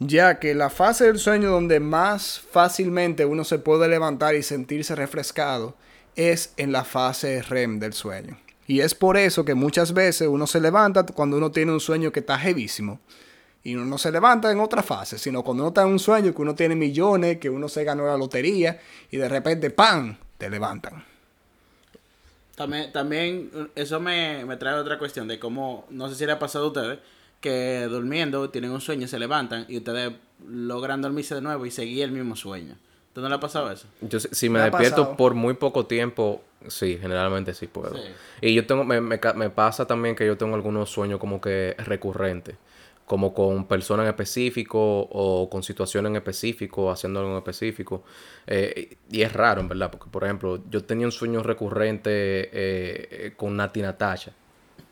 [0.00, 4.94] ya que la fase del sueño donde más fácilmente uno se puede levantar y sentirse
[4.94, 5.74] refrescado
[6.14, 8.38] es en la fase REM del sueño.
[8.66, 12.12] Y es por eso que muchas veces uno se levanta cuando uno tiene un sueño
[12.12, 13.00] que está heavísimo.
[13.64, 16.34] Y uno no se levanta en otra fase, sino cuando uno está en un sueño
[16.34, 18.80] que uno tiene millones, que uno se ganó la lotería
[19.10, 20.16] y de repente ¡pam!
[20.36, 21.04] te levantan.
[22.54, 26.38] También, también eso me, me trae otra cuestión de cómo, no sé si le ha
[26.38, 26.98] pasado a ustedes,
[27.40, 30.12] que durmiendo tienen un sueño, se levantan y ustedes
[30.46, 32.76] logran dormirse de nuevo y seguir el mismo sueño.
[33.12, 33.86] ¿Tú no le ha pasado eso?
[34.00, 37.96] Yo si me, despierto por muy poco tiempo, sí, generalmente sí puedo.
[38.40, 41.74] Y yo tengo, me, me, me, pasa también que yo tengo algunos sueños como que
[41.78, 42.56] recurrentes.
[43.06, 48.04] como con personas en específico o con situaciones en específico, haciendo algo en específico.
[48.46, 52.50] Eh, y es raro, en verdad, porque, por ejemplo, yo tenía un sueño recurrente eh,
[52.52, 54.32] eh, con Nati Natasha.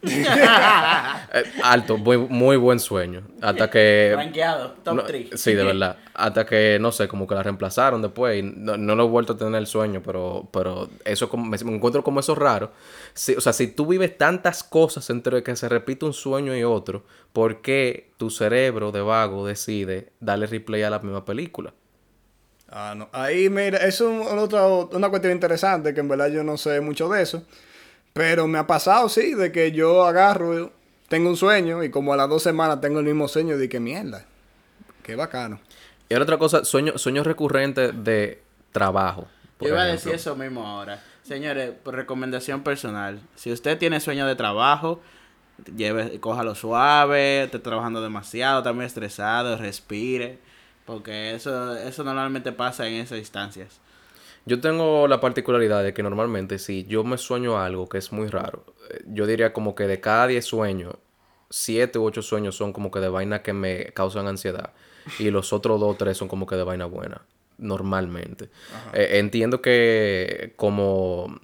[1.63, 3.23] Alto, muy, muy buen sueño.
[3.41, 4.13] Hasta que...
[4.17, 5.29] Rankeado, top no, 3.
[5.35, 5.97] sí, de verdad.
[6.15, 8.39] Hasta que, no sé, como que la reemplazaron después.
[8.39, 11.57] Y no, no lo he vuelto a tener el sueño, pero, pero eso como, me,
[11.59, 12.73] me encuentro como eso raro.
[13.15, 16.65] Si- o sea, si tú vives tantas cosas entre que se repite un sueño y
[16.65, 21.75] otro, ¿por qué tu cerebro de vago decide darle replay a la misma película?
[22.69, 23.09] Ah, no.
[23.13, 24.23] Ahí, mira, es un,
[24.93, 27.45] una cuestión interesante que en verdad yo no sé mucho de eso.
[28.17, 30.73] Pero me ha pasado, sí, de que yo agarro,
[31.07, 33.79] tengo un sueño y como a las dos semanas tengo el mismo sueño de que
[33.79, 34.25] mierda.
[35.03, 35.61] Qué bacano.
[36.09, 39.29] Y ahora otra cosa, sueño, sueños recurrentes de trabajo.
[39.59, 41.03] por Yo iba a decir eso mismo ahora.
[41.25, 45.03] Señores, por recomendación personal, si usted tiene sueño de trabajo,
[45.77, 50.39] lleve, cójalo suave, esté trabajando demasiado, está muy estresado, respire,
[50.87, 53.79] porque eso, eso normalmente pasa en esas instancias.
[54.47, 58.29] Yo tengo la particularidad de que normalmente si yo me sueño algo que es muy
[58.29, 60.95] raro, eh, yo diría como que de cada 10 sueños,
[61.51, 64.73] 7 u 8 sueños son como que de vaina que me causan ansiedad
[65.19, 67.23] y los otros 2 o 3 son como que de vaina buena,
[67.59, 68.49] normalmente.
[68.93, 71.41] Eh, entiendo que como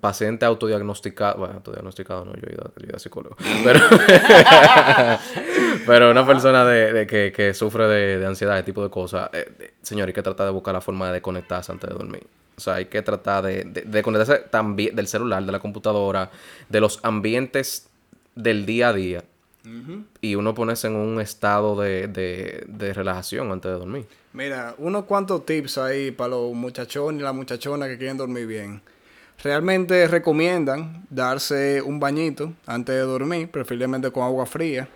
[0.00, 3.80] paciente autodiagnosticado, bueno, autodiagnosticado no, yo he ido, yo he ido a psicólogo, pero,
[5.86, 9.30] pero una persona de, de que, que sufre de, de ansiedad, ese tipo de cosas,
[9.32, 12.26] eh, eh, señor, hay que tratar de buscar la forma de desconectarse antes de dormir.
[12.56, 16.30] O sea, hay que tratar de, de, de conectarse también del celular, de la computadora,
[16.68, 17.88] de los ambientes
[18.34, 19.24] del día a día.
[20.20, 24.06] Y uno ponerse en un estado de, de, de relajación antes de dormir.
[24.32, 28.80] Mira, unos cuantos tips ahí para los muchachones y las muchachonas que quieren dormir bien.
[29.42, 34.88] Realmente recomiendan darse un bañito antes de dormir, preferiblemente con agua fría,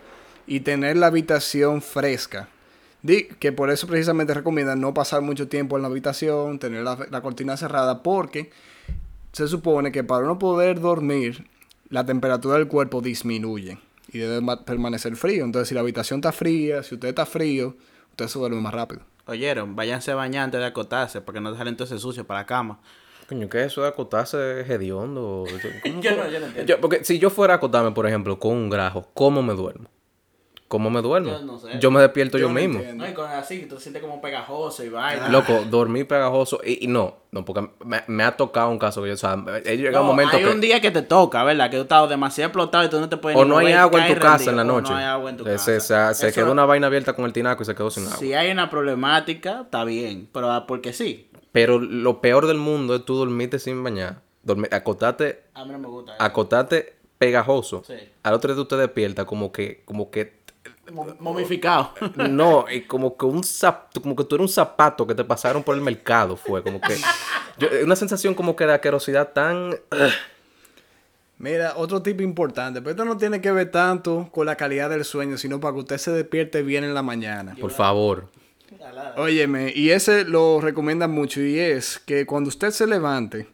[0.47, 2.49] y tener la habitación fresca.
[3.39, 7.57] Que por eso precisamente recomiendan no pasar mucho tiempo en la habitación, tener la, cortina
[7.57, 8.51] cerrada, porque
[9.31, 11.47] se supone que para uno poder dormir,
[11.89, 13.77] la temperatura del cuerpo disminuye
[14.11, 15.43] y debe ma- permanecer frío.
[15.45, 17.75] Entonces, si la habitación está fría, si usted está frío,
[18.11, 19.01] usted se duerme más rápido.
[19.25, 22.45] Oyeron, váyanse a bañar antes de acotarse, para que no salen entonces sucio para la
[22.45, 22.79] cama.
[23.31, 25.45] Coño, ¿qué es eso de acotarse hediondo?
[25.83, 26.65] ¿Cómo Yo no- yo no entiendo.
[26.65, 29.87] Yo- porque si yo fuera a acotarme, por ejemplo, con un grajo, ¿cómo me duermo?
[30.67, 31.31] ¿Cómo me duermo?
[31.31, 31.79] Yo no sé.
[31.79, 32.79] Yo me despierto yo, no mismo.
[32.79, 33.05] entiendo.
[33.05, 35.29] No, y con así, tú te sientes como pegajoso y vaina.
[35.29, 36.59] Loco, dormir pegajoso.
[36.65, 39.37] Y, y no, no, porque me, me ha tocado un caso que yo, o sea,
[39.65, 40.49] he llegado No, un momento hay que.
[40.49, 41.69] un día que te toca, ¿verdad?
[41.69, 44.13] Que tú estás demasiado explotado y tú no te puedes o no hay agua en
[44.13, 44.91] tu casa rendido, en la o noche.
[44.91, 45.79] No hay agua en tu Se, casa.
[46.13, 48.17] se, se Eso- quedó una vaina abierta con el tinaco y se quedó sin agua.
[48.17, 50.27] Si hay una problemática, está bien.
[50.33, 51.29] Pero ah, porque sí.
[51.51, 54.21] Pero lo peor del mundo es tú dormirte sin bañar.
[54.43, 56.15] Dormir, acotarte, A mí no me gusta.
[56.15, 56.23] eso.
[57.17, 57.83] pegajoso.
[57.85, 57.93] Sí.
[58.23, 60.39] Al otro día tú te despiertas como que, como que
[60.91, 61.93] Mo- Momificado.
[62.29, 65.61] No, y como que un zap- como que tú eres un zapato que te pasaron
[65.63, 66.95] por el mercado, fue como que
[67.59, 69.75] yo- una sensación como que de asquerosidad tan
[71.37, 75.03] Mira, otro tip importante, pero esto no tiene que ver tanto con la calidad del
[75.05, 77.55] sueño, sino para que usted se despierte bien en la mañana.
[77.59, 78.29] por favor.
[79.17, 83.47] Óyeme, y ese lo recomiendan mucho, y es que cuando usted se levante,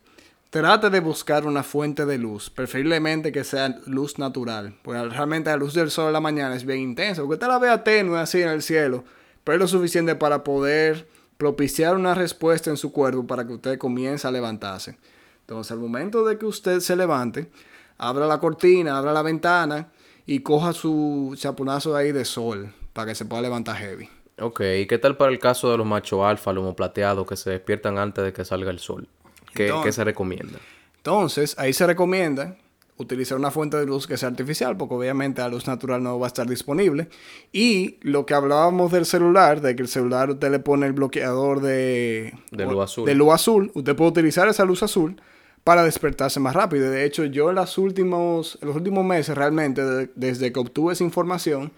[0.49, 5.57] trate de buscar una fuente de luz, preferiblemente que sea luz natural, porque realmente la
[5.57, 8.41] luz del sol en la mañana es bien intensa, porque usted la vea tenue así
[8.41, 9.03] en el cielo,
[9.43, 13.77] pero es lo suficiente para poder propiciar una respuesta en su cuerpo para que usted
[13.77, 14.97] comience a levantarse.
[15.41, 17.49] Entonces, al momento de que usted se levante,
[17.97, 19.89] abra la cortina, abra la ventana
[20.25, 24.09] y coja su chapunazo ahí de sol para que se pueda levantar heavy.
[24.39, 27.49] Ok, ¿y qué tal para el caso de los machos alfa, los plateados, que se
[27.49, 29.07] despiertan antes de que salga el sol?
[29.53, 30.59] ¿Qué, Entonces- qué se recomienda?
[30.97, 32.57] Entonces, ahí se recomienda
[32.97, 36.25] utilizar una fuente de luz que sea artificial, porque obviamente la luz natural no va
[36.25, 37.07] a estar disponible.
[37.51, 41.61] Y lo que hablábamos del celular, de que el celular usted le pone el bloqueador
[41.61, 43.05] de, De luz azul.
[43.05, 45.21] de luz azul, usted puede utilizar esa luz azul
[45.63, 46.89] para despertarse más rápido.
[46.89, 50.93] De hecho, yo en, las últimos, en los últimos meses realmente, de- desde que obtuve
[50.93, 51.71] esa información,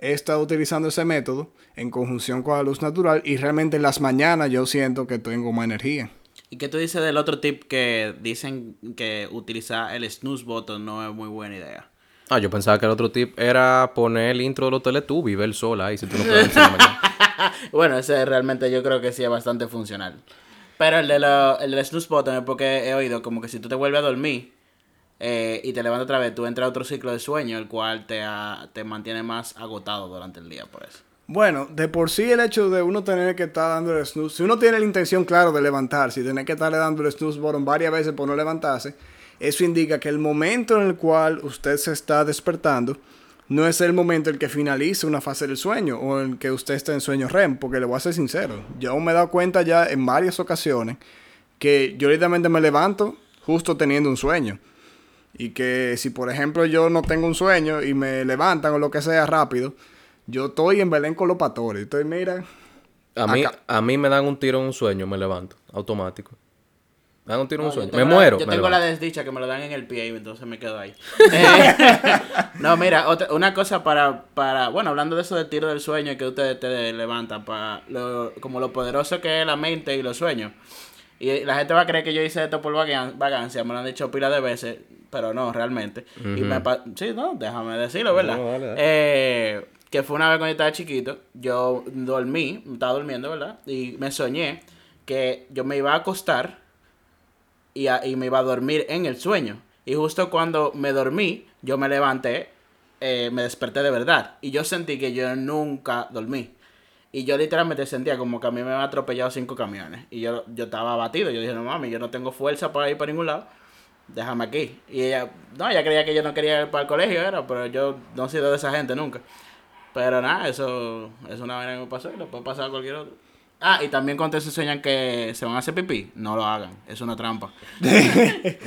[0.00, 4.00] he estado utilizando ese método en conjunción con la luz natural y realmente en las
[4.00, 6.10] mañanas yo siento que tengo más energía.
[6.48, 11.06] ¿Y qué tú dices del otro tip que dicen que utilizar el snooze button no
[11.08, 11.88] es muy buena idea?
[12.28, 15.36] Ah, yo pensaba que el otro tip era poner el intro de los Teletubbies y
[15.36, 17.00] ver el sol ahí, si tú no puedes mañana.
[17.72, 20.16] bueno, ese realmente yo creo que sí es bastante funcional.
[20.78, 23.58] Pero el, de lo- el del snooze button es porque he oído como que si
[23.60, 24.52] tú te vuelves a dormir
[25.20, 28.06] eh, y te levantas otra vez, tú entras a otro ciclo de sueño, el cual
[28.06, 28.22] te,
[28.72, 31.00] te mantiene más agotado durante el día, por eso.
[31.26, 34.42] Bueno, de por sí el hecho de uno tener que estar dando el snooze, si
[34.42, 37.64] uno tiene la intención, claro, de levantarse y tener que estarle dando el snooze button
[37.64, 38.96] varias veces por no levantarse,
[39.38, 42.96] eso indica que el momento en el cual usted se está despertando
[43.48, 46.74] no es el momento en que finalice una fase del sueño o en que usted
[46.74, 49.62] esté en sueño REM, porque le voy a ser sincero, yo me he dado cuenta
[49.62, 50.96] ya en varias ocasiones
[51.58, 54.58] que yo literalmente me levanto justo teniendo un sueño.
[55.36, 58.90] Y que si por ejemplo yo no tengo un sueño y me levantan o lo
[58.90, 59.74] que sea rápido,
[60.26, 61.82] yo estoy en Belén con los pastores.
[61.84, 62.44] Estoy, mira,
[63.16, 63.58] A mí, Acá.
[63.66, 66.32] a mí me dan un tiro en un sueño, me levanto, automático.
[67.26, 67.90] Me dan un tiro en No, un sueño.
[67.92, 68.38] Me la- muero.
[68.38, 70.58] Yo me tengo la desdicha que me lo dan en el pie y entonces me
[70.58, 70.94] quedo ahí.
[71.32, 71.74] Eh,
[72.60, 76.12] no, mira, otra- una cosa para, para, bueno, hablando de eso del tiro del sueño
[76.12, 80.02] y que ustedes te levantan, para lo, como lo poderoso que es la mente y
[80.02, 80.52] los sueños.
[81.18, 83.80] Y la gente va a creer que yo hice esto por vagan- vagancia, me lo
[83.80, 84.78] han dicho pila de veces,
[85.10, 86.06] pero no, realmente.
[86.16, 88.36] Y me pa- sí, no, déjame decirlo, ¿verdad?
[88.38, 88.76] No, dale, dale.
[88.82, 93.58] Eh, que fue una vez cuando yo estaba chiquito, yo dormí, estaba durmiendo, ¿verdad?
[93.66, 94.60] Y me soñé
[95.04, 96.58] que yo me iba a acostar
[97.74, 99.60] y, a- y me iba a dormir en el sueño.
[99.84, 102.50] Y justo cuando me dormí, yo me levanté,
[103.00, 104.36] eh, me desperté de verdad.
[104.40, 106.50] Y yo sentí que yo nunca dormí.
[107.12, 110.06] Y yo literalmente sentía como que a mí me habían atropellado cinco camiones.
[110.10, 111.30] Y yo, yo estaba abatido.
[111.30, 113.48] Yo dije, no mami, yo no tengo fuerza para ir para ningún lado.
[114.14, 114.80] Déjame aquí.
[114.88, 117.66] Y ella, no, ella creía que yo no quería ir para el colegio, era, pero
[117.66, 119.20] yo no he sido de esa gente nunca.
[119.94, 122.94] Pero nada, eso es una vaina que me pasó y le puede pasar a cualquier
[122.96, 123.14] otro.
[123.62, 126.44] Ah, y también cuando ustedes se sueñan que se van a hacer pipí, no lo
[126.46, 126.70] hagan.
[126.88, 127.50] Es una trampa.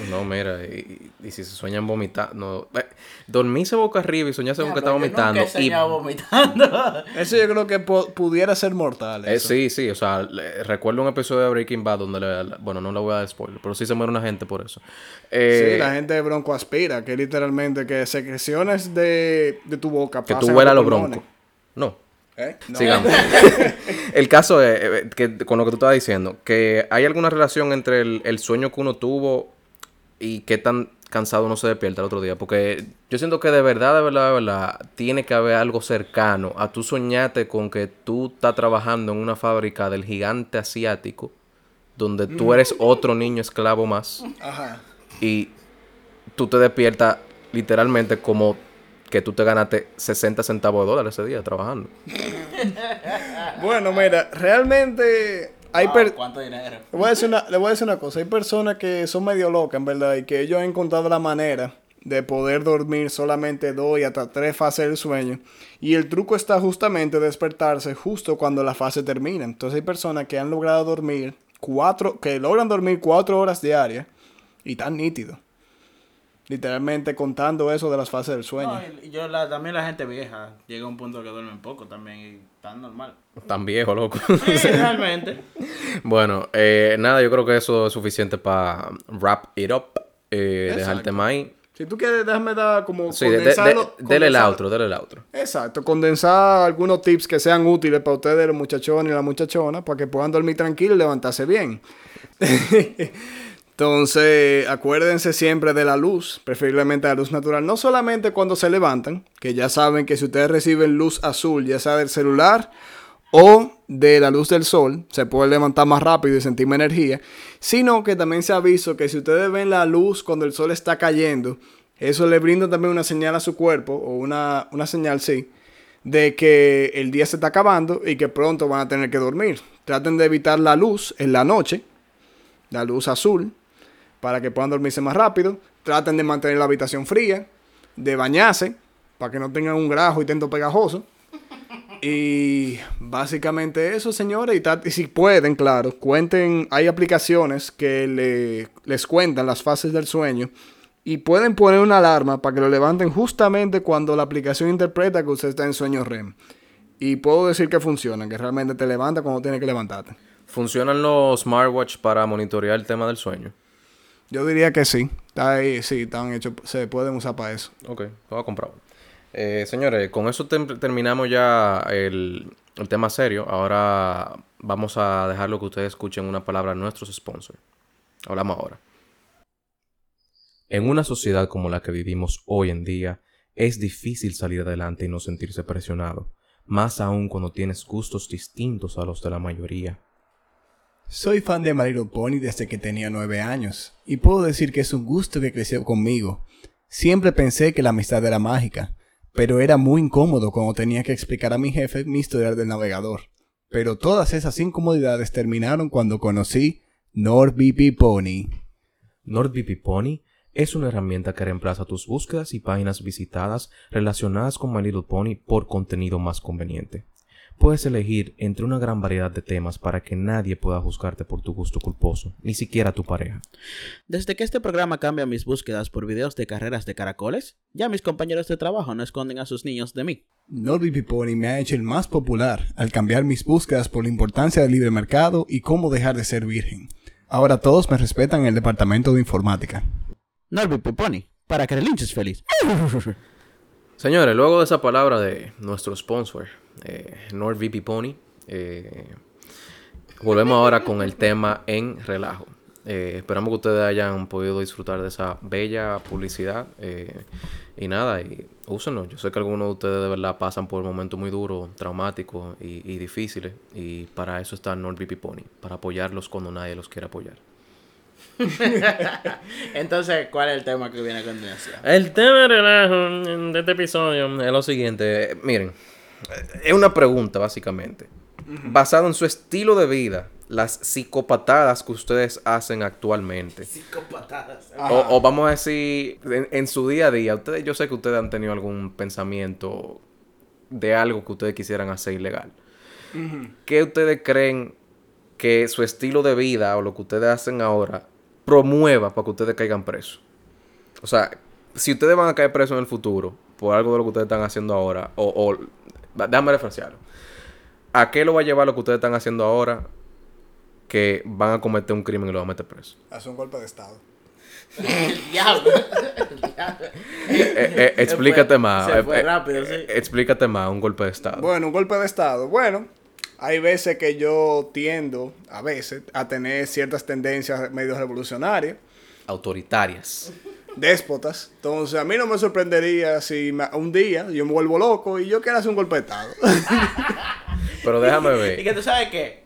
[0.10, 2.68] No, mira, y, y si se sueñan vomitando.
[2.74, 2.86] No, eh,
[3.28, 5.42] dormirse boca arriba y soñarse con que está Yo nunca vomitando.
[5.42, 7.04] he Y, soñado vomitando.
[7.18, 9.26] eso yo creo que pudiera ser mortal.
[9.26, 12.56] eh, sí, sí, o sea, le- recuerdo un episodio de Breaking Bad donde, le- le-
[12.60, 14.82] bueno, no le voy a dar spoiler, pero sí se muere una gente por eso.
[15.32, 20.24] Eh, Sí, la gente de bronco aspira, que literalmente que secreciones de, de tu boca
[20.24, 21.20] que tú a huelas los broncos.
[21.76, 21.96] No,
[22.38, 22.58] ¿Eh?
[22.68, 22.78] No.
[22.78, 23.14] Sigamos.
[24.14, 27.74] el caso es, eh, que con lo que tú estabas diciendo, que hay alguna relación
[27.74, 29.54] entre el, el sueño que uno tuvo
[30.20, 32.36] y qué tan cansado uno se despierta el otro día.
[32.36, 36.54] Porque yo siento que de verdad, de verdad, de verdad, tiene que haber algo cercano
[36.58, 41.32] a tú soñarte con que tú estás trabajando en una fábrica del gigante asiático,
[41.96, 44.82] donde tú eres otro niño esclavo más Ajá.
[45.22, 45.50] y
[46.36, 47.18] tú te despiertas
[47.52, 48.58] literalmente como
[49.14, 51.88] que tú te ganaste 60 centavos de dólar ese día trabajando.
[53.62, 56.78] Bueno, mira, realmente hay Wow, per- ¿Cuánto dinero?
[56.92, 58.20] le, voy a decir una, le voy a decir una cosa.
[58.20, 61.76] Hay personas que son medio locas, en verdad, y que ellos han encontrado la manera
[62.02, 65.40] de poder dormir solamente dos y hasta tres fases del sueño.
[65.80, 69.46] Y el truco está justamente despertarse justo cuando la fase termina.
[69.46, 74.08] Entonces hay personas que han logrado dormir cuatro, que logran dormir cuatro horas diarias
[74.64, 75.38] y tan nítido.
[76.48, 78.74] Literalmente contando eso de las fases del sueño.
[78.74, 81.88] No, y yo la, también la gente vieja llega a un punto que duermen poco
[81.88, 83.14] también y tan normal.
[83.48, 84.20] Tan viejo, loco.
[84.58, 85.42] Sí, realmente.
[86.04, 89.86] bueno, eh, nada, yo creo que eso es suficiente para wrap it up.
[90.32, 91.56] Eh, dejar el tema ahí.
[91.76, 94.86] Si tú quieres, déjame dar como Sí, de, de, de- condensarlo- dele el outro, dele
[94.86, 95.24] el outro.
[95.34, 99.98] Exacto, condensar algunos tips que sean útiles para ustedes, los muchachones y las muchachonas, para
[99.98, 101.82] que puedan dormir tranquilos y levantarse bien.
[103.74, 109.26] Entonces, acuérdense siempre de la luz, preferiblemente la luz natural, no solamente cuando se levantan,
[109.40, 112.70] que ya saben que si ustedes reciben luz azul, ya sea del celular
[113.32, 117.20] o de la luz del sol, se puede levantar más rápido y sentir más energía,
[117.60, 121.00] sino que también se aviso que si ustedes ven la luz cuando el sol está
[121.00, 121.58] cayendo,
[121.98, 125.50] eso le brinda también una señal a su cuerpo, o una, una señal, sí,
[126.04, 129.62] de que el día se está acabando y que pronto van a tener que dormir.
[129.84, 131.82] Traten de evitar la luz en la noche,
[132.70, 133.52] la luz azul,
[134.24, 135.58] para que puedan dormirse más rápido.
[135.84, 137.46] Traten de mantener la habitación fría,
[137.98, 138.74] de bañarse,
[139.18, 141.04] para que no tengan un grajo y tento pegajoso.
[142.02, 144.62] Y básicamente eso, señores.
[144.86, 146.68] Y, si pueden, claro, cuenten.
[146.72, 150.50] Hay aplicaciones que le- les cuentan las fases del sueño.
[151.04, 155.30] Y pueden poner una alarma para que lo levanten justamente cuando la aplicación interpreta que
[155.32, 156.34] usted está en sueño REM.
[156.98, 160.16] Y puedo decir que funcionan, que realmente te levanta cuando tienes que levantarte.
[160.46, 163.52] ¿Funcionan los smartwatch para monitorear el tema del sueño?
[164.30, 165.10] Yo diría que sí.
[165.28, 167.72] Está ahí, sí, están hechos, se pueden usar para eso.
[167.88, 168.72] Ok, voy a comprar.
[169.34, 173.46] Eh, señores, con eso terminamos ya el, el tema serio.
[173.50, 177.60] Ahora vamos a dejarlo que ustedes escuchen una palabra de nuestros sponsors.
[178.28, 178.80] Hablamos ahora.
[180.70, 183.22] En una sociedad como la que vivimos hoy en día,
[183.56, 186.32] es difícil salir adelante y no sentirse presionado,
[186.66, 190.00] más aún cuando tienes gustos distintos a los de la mayoría.
[191.14, 194.82] Soy fan de My Little Pony desde que tenía nueve años, y puedo decir que
[194.82, 196.44] es un gusto que creció conmigo.
[196.88, 198.96] Siempre pensé que la amistad era mágica,
[199.32, 203.30] pero era muy incómodo cuando tenía que explicar a mi jefe mi historial del navegador.
[203.70, 206.82] Pero todas esas incomodidades terminaron cuando conocí
[207.14, 208.50] NordVP Pony.
[209.24, 210.22] NordVPN Pony
[210.54, 215.36] es una herramienta que reemplaza tus búsquedas y páginas visitadas relacionadas con My Little Pony
[215.36, 217.06] por contenido más conveniente.
[217.58, 221.54] Puedes elegir entre una gran variedad de temas para que nadie pueda juzgarte por tu
[221.54, 223.42] gusto culposo, ni siquiera tu pareja.
[224.08, 228.02] Desde que este programa cambia mis búsquedas por videos de carreras de caracoles, ya mis
[228.02, 230.26] compañeros de trabajo no esconden a sus niños de mí.
[230.48, 234.62] NordVPN Pony me ha hecho el más popular al cambiar mis búsquedas por la importancia
[234.62, 236.90] del libre mercado y cómo dejar de ser virgen.
[237.28, 239.84] Ahora todos me respetan en el departamento de informática.
[240.50, 242.44] NordVPN Pony, para que el linches feliz.
[243.96, 246.48] Señores, luego de esa palabra de nuestro sponsor,
[246.86, 248.16] eh, NordVP Pony,
[248.48, 249.06] eh,
[250.22, 252.46] volvemos ahora con el tema en relajo.
[252.86, 256.68] Eh, esperamos que ustedes hayan podido disfrutar de esa bella publicidad.
[256.80, 257.24] eh,
[257.76, 259.06] y nada, y úsenlo.
[259.06, 262.82] Yo sé que algunos de ustedes de verdad pasan por momentos muy duros, traumáticos y,
[262.86, 263.54] y difíciles.
[263.74, 267.38] Y para eso está NordVP Pony, para apoyarlos cuando nadie los quiere apoyar.
[269.74, 271.76] Entonces, ¿cuál es el tema que viene a continuación?
[271.84, 272.96] El tema de relajo
[273.52, 275.38] de este episodio es lo siguiente.
[275.44, 275.72] Miren,
[276.64, 278.08] es una pregunta básicamente.
[278.46, 283.64] Basado en su estilo de vida, las psicopatadas que ustedes hacen actualmente.
[283.64, 284.74] Psicopatadas.
[284.78, 287.94] O, o vamos a decir, en, en su día a día, ustedes, yo sé que
[287.94, 290.02] ustedes han tenido algún pensamiento
[290.70, 292.52] de algo que ustedes quisieran hacer ilegal.
[293.66, 294.74] ¿Qué ustedes creen
[295.38, 298.08] que su estilo de vida o lo que ustedes hacen ahora
[298.44, 300.20] promueva para que ustedes caigan presos?
[301.04, 301.38] O sea,
[301.76, 304.26] si ustedes van a caer presos en el futuro por algo de lo que ustedes
[304.26, 305.56] están haciendo ahora, o,
[306.16, 306.98] déjame refrasearlo.
[307.94, 309.88] ¿A qué lo va a llevar lo que ustedes están haciendo ahora
[310.88, 312.98] que van a cometer un crimen y lo van a meter preso?
[313.12, 313.98] Hace un golpe de estado.
[314.78, 315.72] El diablo.
[316.18, 316.86] El diablo.
[317.30, 318.88] Eh, eh, explícate fue- más.
[318.88, 319.86] se eh, fue eh, rápido, sí.
[319.88, 321.42] explícate más, un golpe de estado.
[321.42, 322.48] Bueno, un golpe de estado.
[322.48, 322.88] Bueno,
[323.38, 328.78] hay veces que yo tiendo, a veces, a tener ciertas tendencias medio revolucionarias,
[329.28, 330.34] Autoritarias.
[330.76, 331.52] Déspotas.
[331.56, 335.42] Entonces, a mí no me sorprendería si un día yo me vuelvo loco y yo
[335.42, 336.30] quiero hacer un golpe de estado.
[337.84, 338.64] Pero déjame Y ver.
[338.64, 339.44] que tú sabes que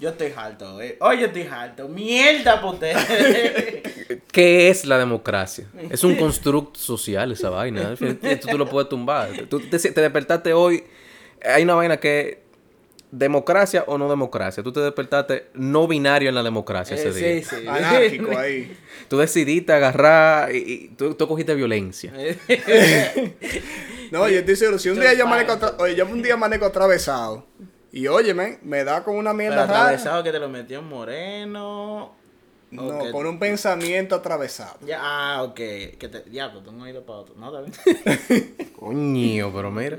[0.00, 0.96] yo estoy harto, eh.
[1.00, 1.88] Oye, estoy harto.
[1.88, 2.96] Mierda, ustedes.
[4.32, 5.66] ¿Qué es la democracia?
[5.90, 7.94] Es un constructo social esa vaina.
[8.22, 9.30] Esto tú lo puedes tumbar.
[9.48, 10.84] Tú te, te despertaste hoy.
[11.44, 12.47] Hay una vaina que.
[13.10, 14.62] ¿Democracia o no democracia?
[14.62, 17.28] Tú te despertaste no binario en la democracia ese día.
[17.28, 17.66] Eh, sí, sí.
[17.68, 18.76] Anárquico ahí.
[19.08, 22.12] Tú decidiste agarrar y, y tú, tú cogiste violencia.
[24.10, 27.46] No, yo estoy seguro, si un día yo atra- oye, yo un día amanezco atravesado
[27.92, 29.80] y óyeme, me da con una Pero mierda rara.
[29.80, 32.14] atravesado que te lo metió en moreno.
[32.70, 34.78] No, con un pensamiento atravesado.
[34.86, 35.54] Ya, ah, ok.
[35.54, 36.28] Que te...
[36.28, 37.34] Diablo, tengo ido para otro.
[37.36, 37.82] No, está
[38.28, 38.54] bien.
[38.78, 39.96] Coño, pero mira.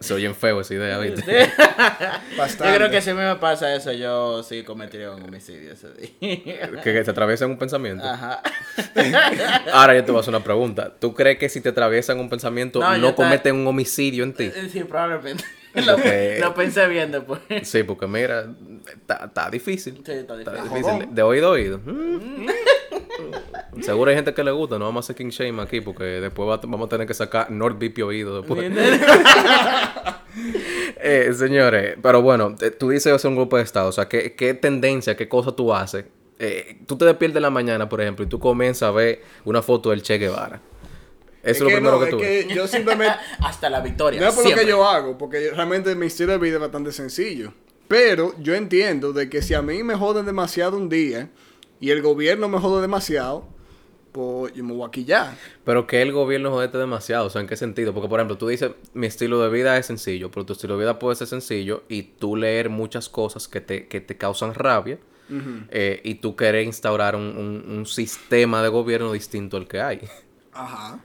[0.00, 1.50] Se oye en feo esa idea, ¿viste?
[2.36, 2.72] Bastante.
[2.72, 5.88] Yo creo que si a mí me pasa eso, yo sí cometería un homicidio ese
[5.92, 6.70] día.
[6.82, 8.04] que, que te atraviesan un pensamiento.
[8.04, 8.42] Ajá.
[9.72, 10.94] Ahora yo te voy a hacer una pregunta.
[10.98, 14.50] ¿Tú crees que si te atraviesan un pensamiento No, no, cometen un homicidio en ti?
[14.72, 15.44] Sí, probablemente.
[15.86, 17.40] Lo, Porque- lo pensé bien después.
[17.62, 18.46] Sí, porque mira,
[19.24, 20.02] está, difícil.
[20.04, 21.08] Sí, está difícil.
[21.14, 21.78] De oído a oído.
[21.84, 22.46] Mm.
[23.82, 24.78] Seguro hay gente que le gusta.
[24.78, 27.50] No vamos a hacer king shame aquí porque después va- vamos a tener que sacar
[27.50, 28.70] NordVP oído después.
[31.00, 33.88] Eh, señores, pero bueno, eh, tú dices hacer un golpe de estado.
[33.88, 36.04] O sea, ¿qué, qué tendencia, qué cosa tú haces?
[36.38, 39.62] Eh, tú te despiertas en la mañana, por ejemplo, y tú comienzas a ver una
[39.62, 40.60] foto del Che Guevara.
[41.50, 42.46] Eso es, lo que primero no, que tú es ves.
[42.46, 44.20] que yo simplemente Hasta la victoria.
[44.20, 46.92] No es por lo que yo hago, porque realmente mi estilo de vida es bastante
[46.92, 47.52] sencillo.
[47.88, 51.30] Pero yo entiendo de que si a mí me joden demasiado un día
[51.80, 53.46] y el gobierno me jode demasiado,
[54.12, 55.36] pues yo me voy a quillar.
[55.64, 57.94] Pero que el gobierno jodete demasiado, o sea, ¿en qué sentido?
[57.94, 60.80] Porque, por ejemplo, tú dices, mi estilo de vida es sencillo, pero tu estilo de
[60.84, 64.98] vida puede ser sencillo y tú leer muchas cosas que te, que te causan rabia
[65.70, 70.00] eh, y tú querer instaurar un, un- un sistema de gobierno distinto al que hay.
[70.52, 71.00] Ajá.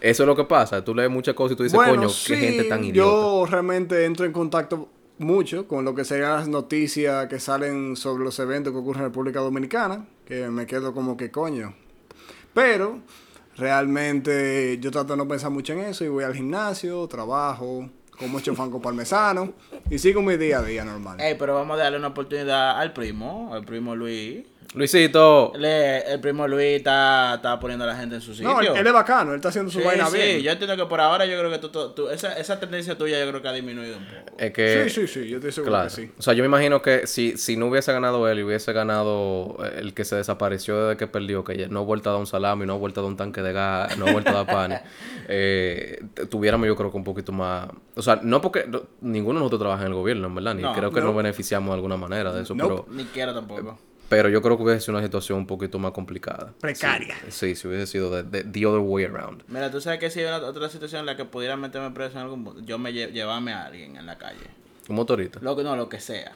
[0.00, 2.34] Eso es lo que pasa, tú lees muchas cosas y tú dices, bueno, coño, sí,
[2.34, 2.96] qué gente tan idiota.
[2.96, 4.88] yo realmente entro en contacto
[5.18, 9.08] mucho con lo que serían las noticias que salen sobre los eventos que ocurren en
[9.08, 11.74] República Dominicana, que me quedo como que coño.
[12.52, 13.00] Pero
[13.56, 18.32] realmente yo trato de no pensar mucho en eso y voy al gimnasio, trabajo, como
[18.32, 19.52] mucho fanco parmesano
[19.90, 21.20] y sigo mi día a día normal.
[21.20, 24.44] Ey, pero vamos a darle una oportunidad al primo, al primo Luis.
[24.74, 28.50] Luisito, Le- el primo Luis está, está poniendo a la gente en su sitio.
[28.50, 30.40] no, él, él es bacano, él está haciendo su Sí, vaina sí, bien.
[30.40, 33.18] yo entiendo que por ahora yo creo que tú, tú- tú- esa, esa tendencia tuya
[33.18, 34.36] yo creo que ha disminuido un poco.
[34.38, 34.88] es que...
[34.90, 35.84] Sí, sí, sí, yo estoy seguro Claro.
[35.88, 36.10] que sí.
[36.18, 39.56] O sea, yo me imagino que si, si no hubiese ganado él y hubiese ganado
[39.64, 42.26] eh, el que se desapareció desde que perdió, que no ha vuelto a dar un
[42.26, 44.46] salami, no ha vuelto a dar un tanque de gas, no ha vuelto a dar
[44.46, 44.80] pan,
[45.28, 47.68] eh, tuviéramos yo creo que un poquito más...
[47.94, 50.62] O sea, no porque no- ninguno de nosotros trabaja en el gobierno, en verdad, ni
[50.62, 51.06] No, creo que no.
[51.06, 52.74] nos beneficiamos de alguna manera de eso, Nope.
[52.84, 52.86] pero...
[52.96, 53.78] Ni quiero tampoco.
[54.08, 56.52] Pero yo creo que hubiese sido una situación un poquito más complicada.
[56.60, 57.16] Precaria.
[57.28, 59.42] Sí, sí si hubiese sido de, de- the other way around.
[59.48, 62.12] Mira, tú sabes que si hay una- otra situación en la que pudiera meterme preso
[62.18, 64.46] en algún punto, yo me lle llevarme a alguien en la calle.
[64.88, 65.40] Un motorista.
[65.42, 66.32] Lo que no, lo que sea.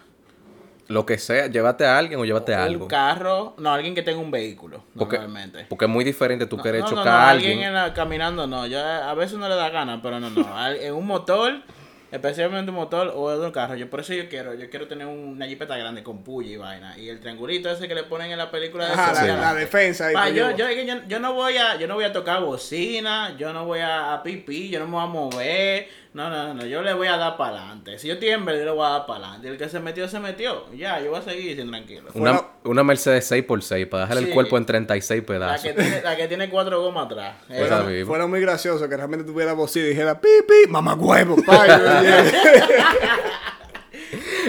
[0.89, 2.87] Lo que sea, llévate a alguien o llévate a algo.
[2.87, 5.67] Un carro, no, alguien que tenga un vehículo, Porque, normalmente.
[5.69, 7.61] porque es muy diferente tú No, querer no, no, chocar no, a alguien.
[7.61, 8.67] en la- caminando, no.
[8.67, 10.57] Yo, a veces no le da gana, pero no, no.
[10.57, 11.61] Al- En un motor,
[12.11, 13.75] especialmente un motor o en un carro.
[13.77, 16.99] Yo por eso yo quiero, yo quiero tener una jipeta grande con puya y vaina.
[16.99, 19.37] Y el triangulito ese que le ponen en la película de Ajá, la, Sofía.
[19.37, 20.09] la defensa.
[20.13, 23.53] Pa, yo, yo, yo, yo no voy a, yo no voy a tocar bocina, yo
[23.53, 26.83] no voy a, a pipí, yo no me voy a mover, no, no, no, yo
[26.83, 27.99] le voy a dar para adelante.
[27.99, 29.49] Si yo tiemblo, yo le voy a dar para adelante.
[29.49, 30.67] El que se metió, se metió.
[30.75, 32.11] Ya, yo voy a seguir sin tranquilo.
[32.15, 34.25] Una, Fuera- una Mercedes 6x6 para dejar Sí.
[34.25, 35.63] el cuerpo en 36 La pedazos.
[35.63, 37.37] que, tiene, la que tiene cuatro gomas atrás.
[38.07, 41.77] Fuera muy gracioso que realmente tuviera voz y dijera pipi, mamá huevo, pa, y yo,
[42.03, 43.19] yeah.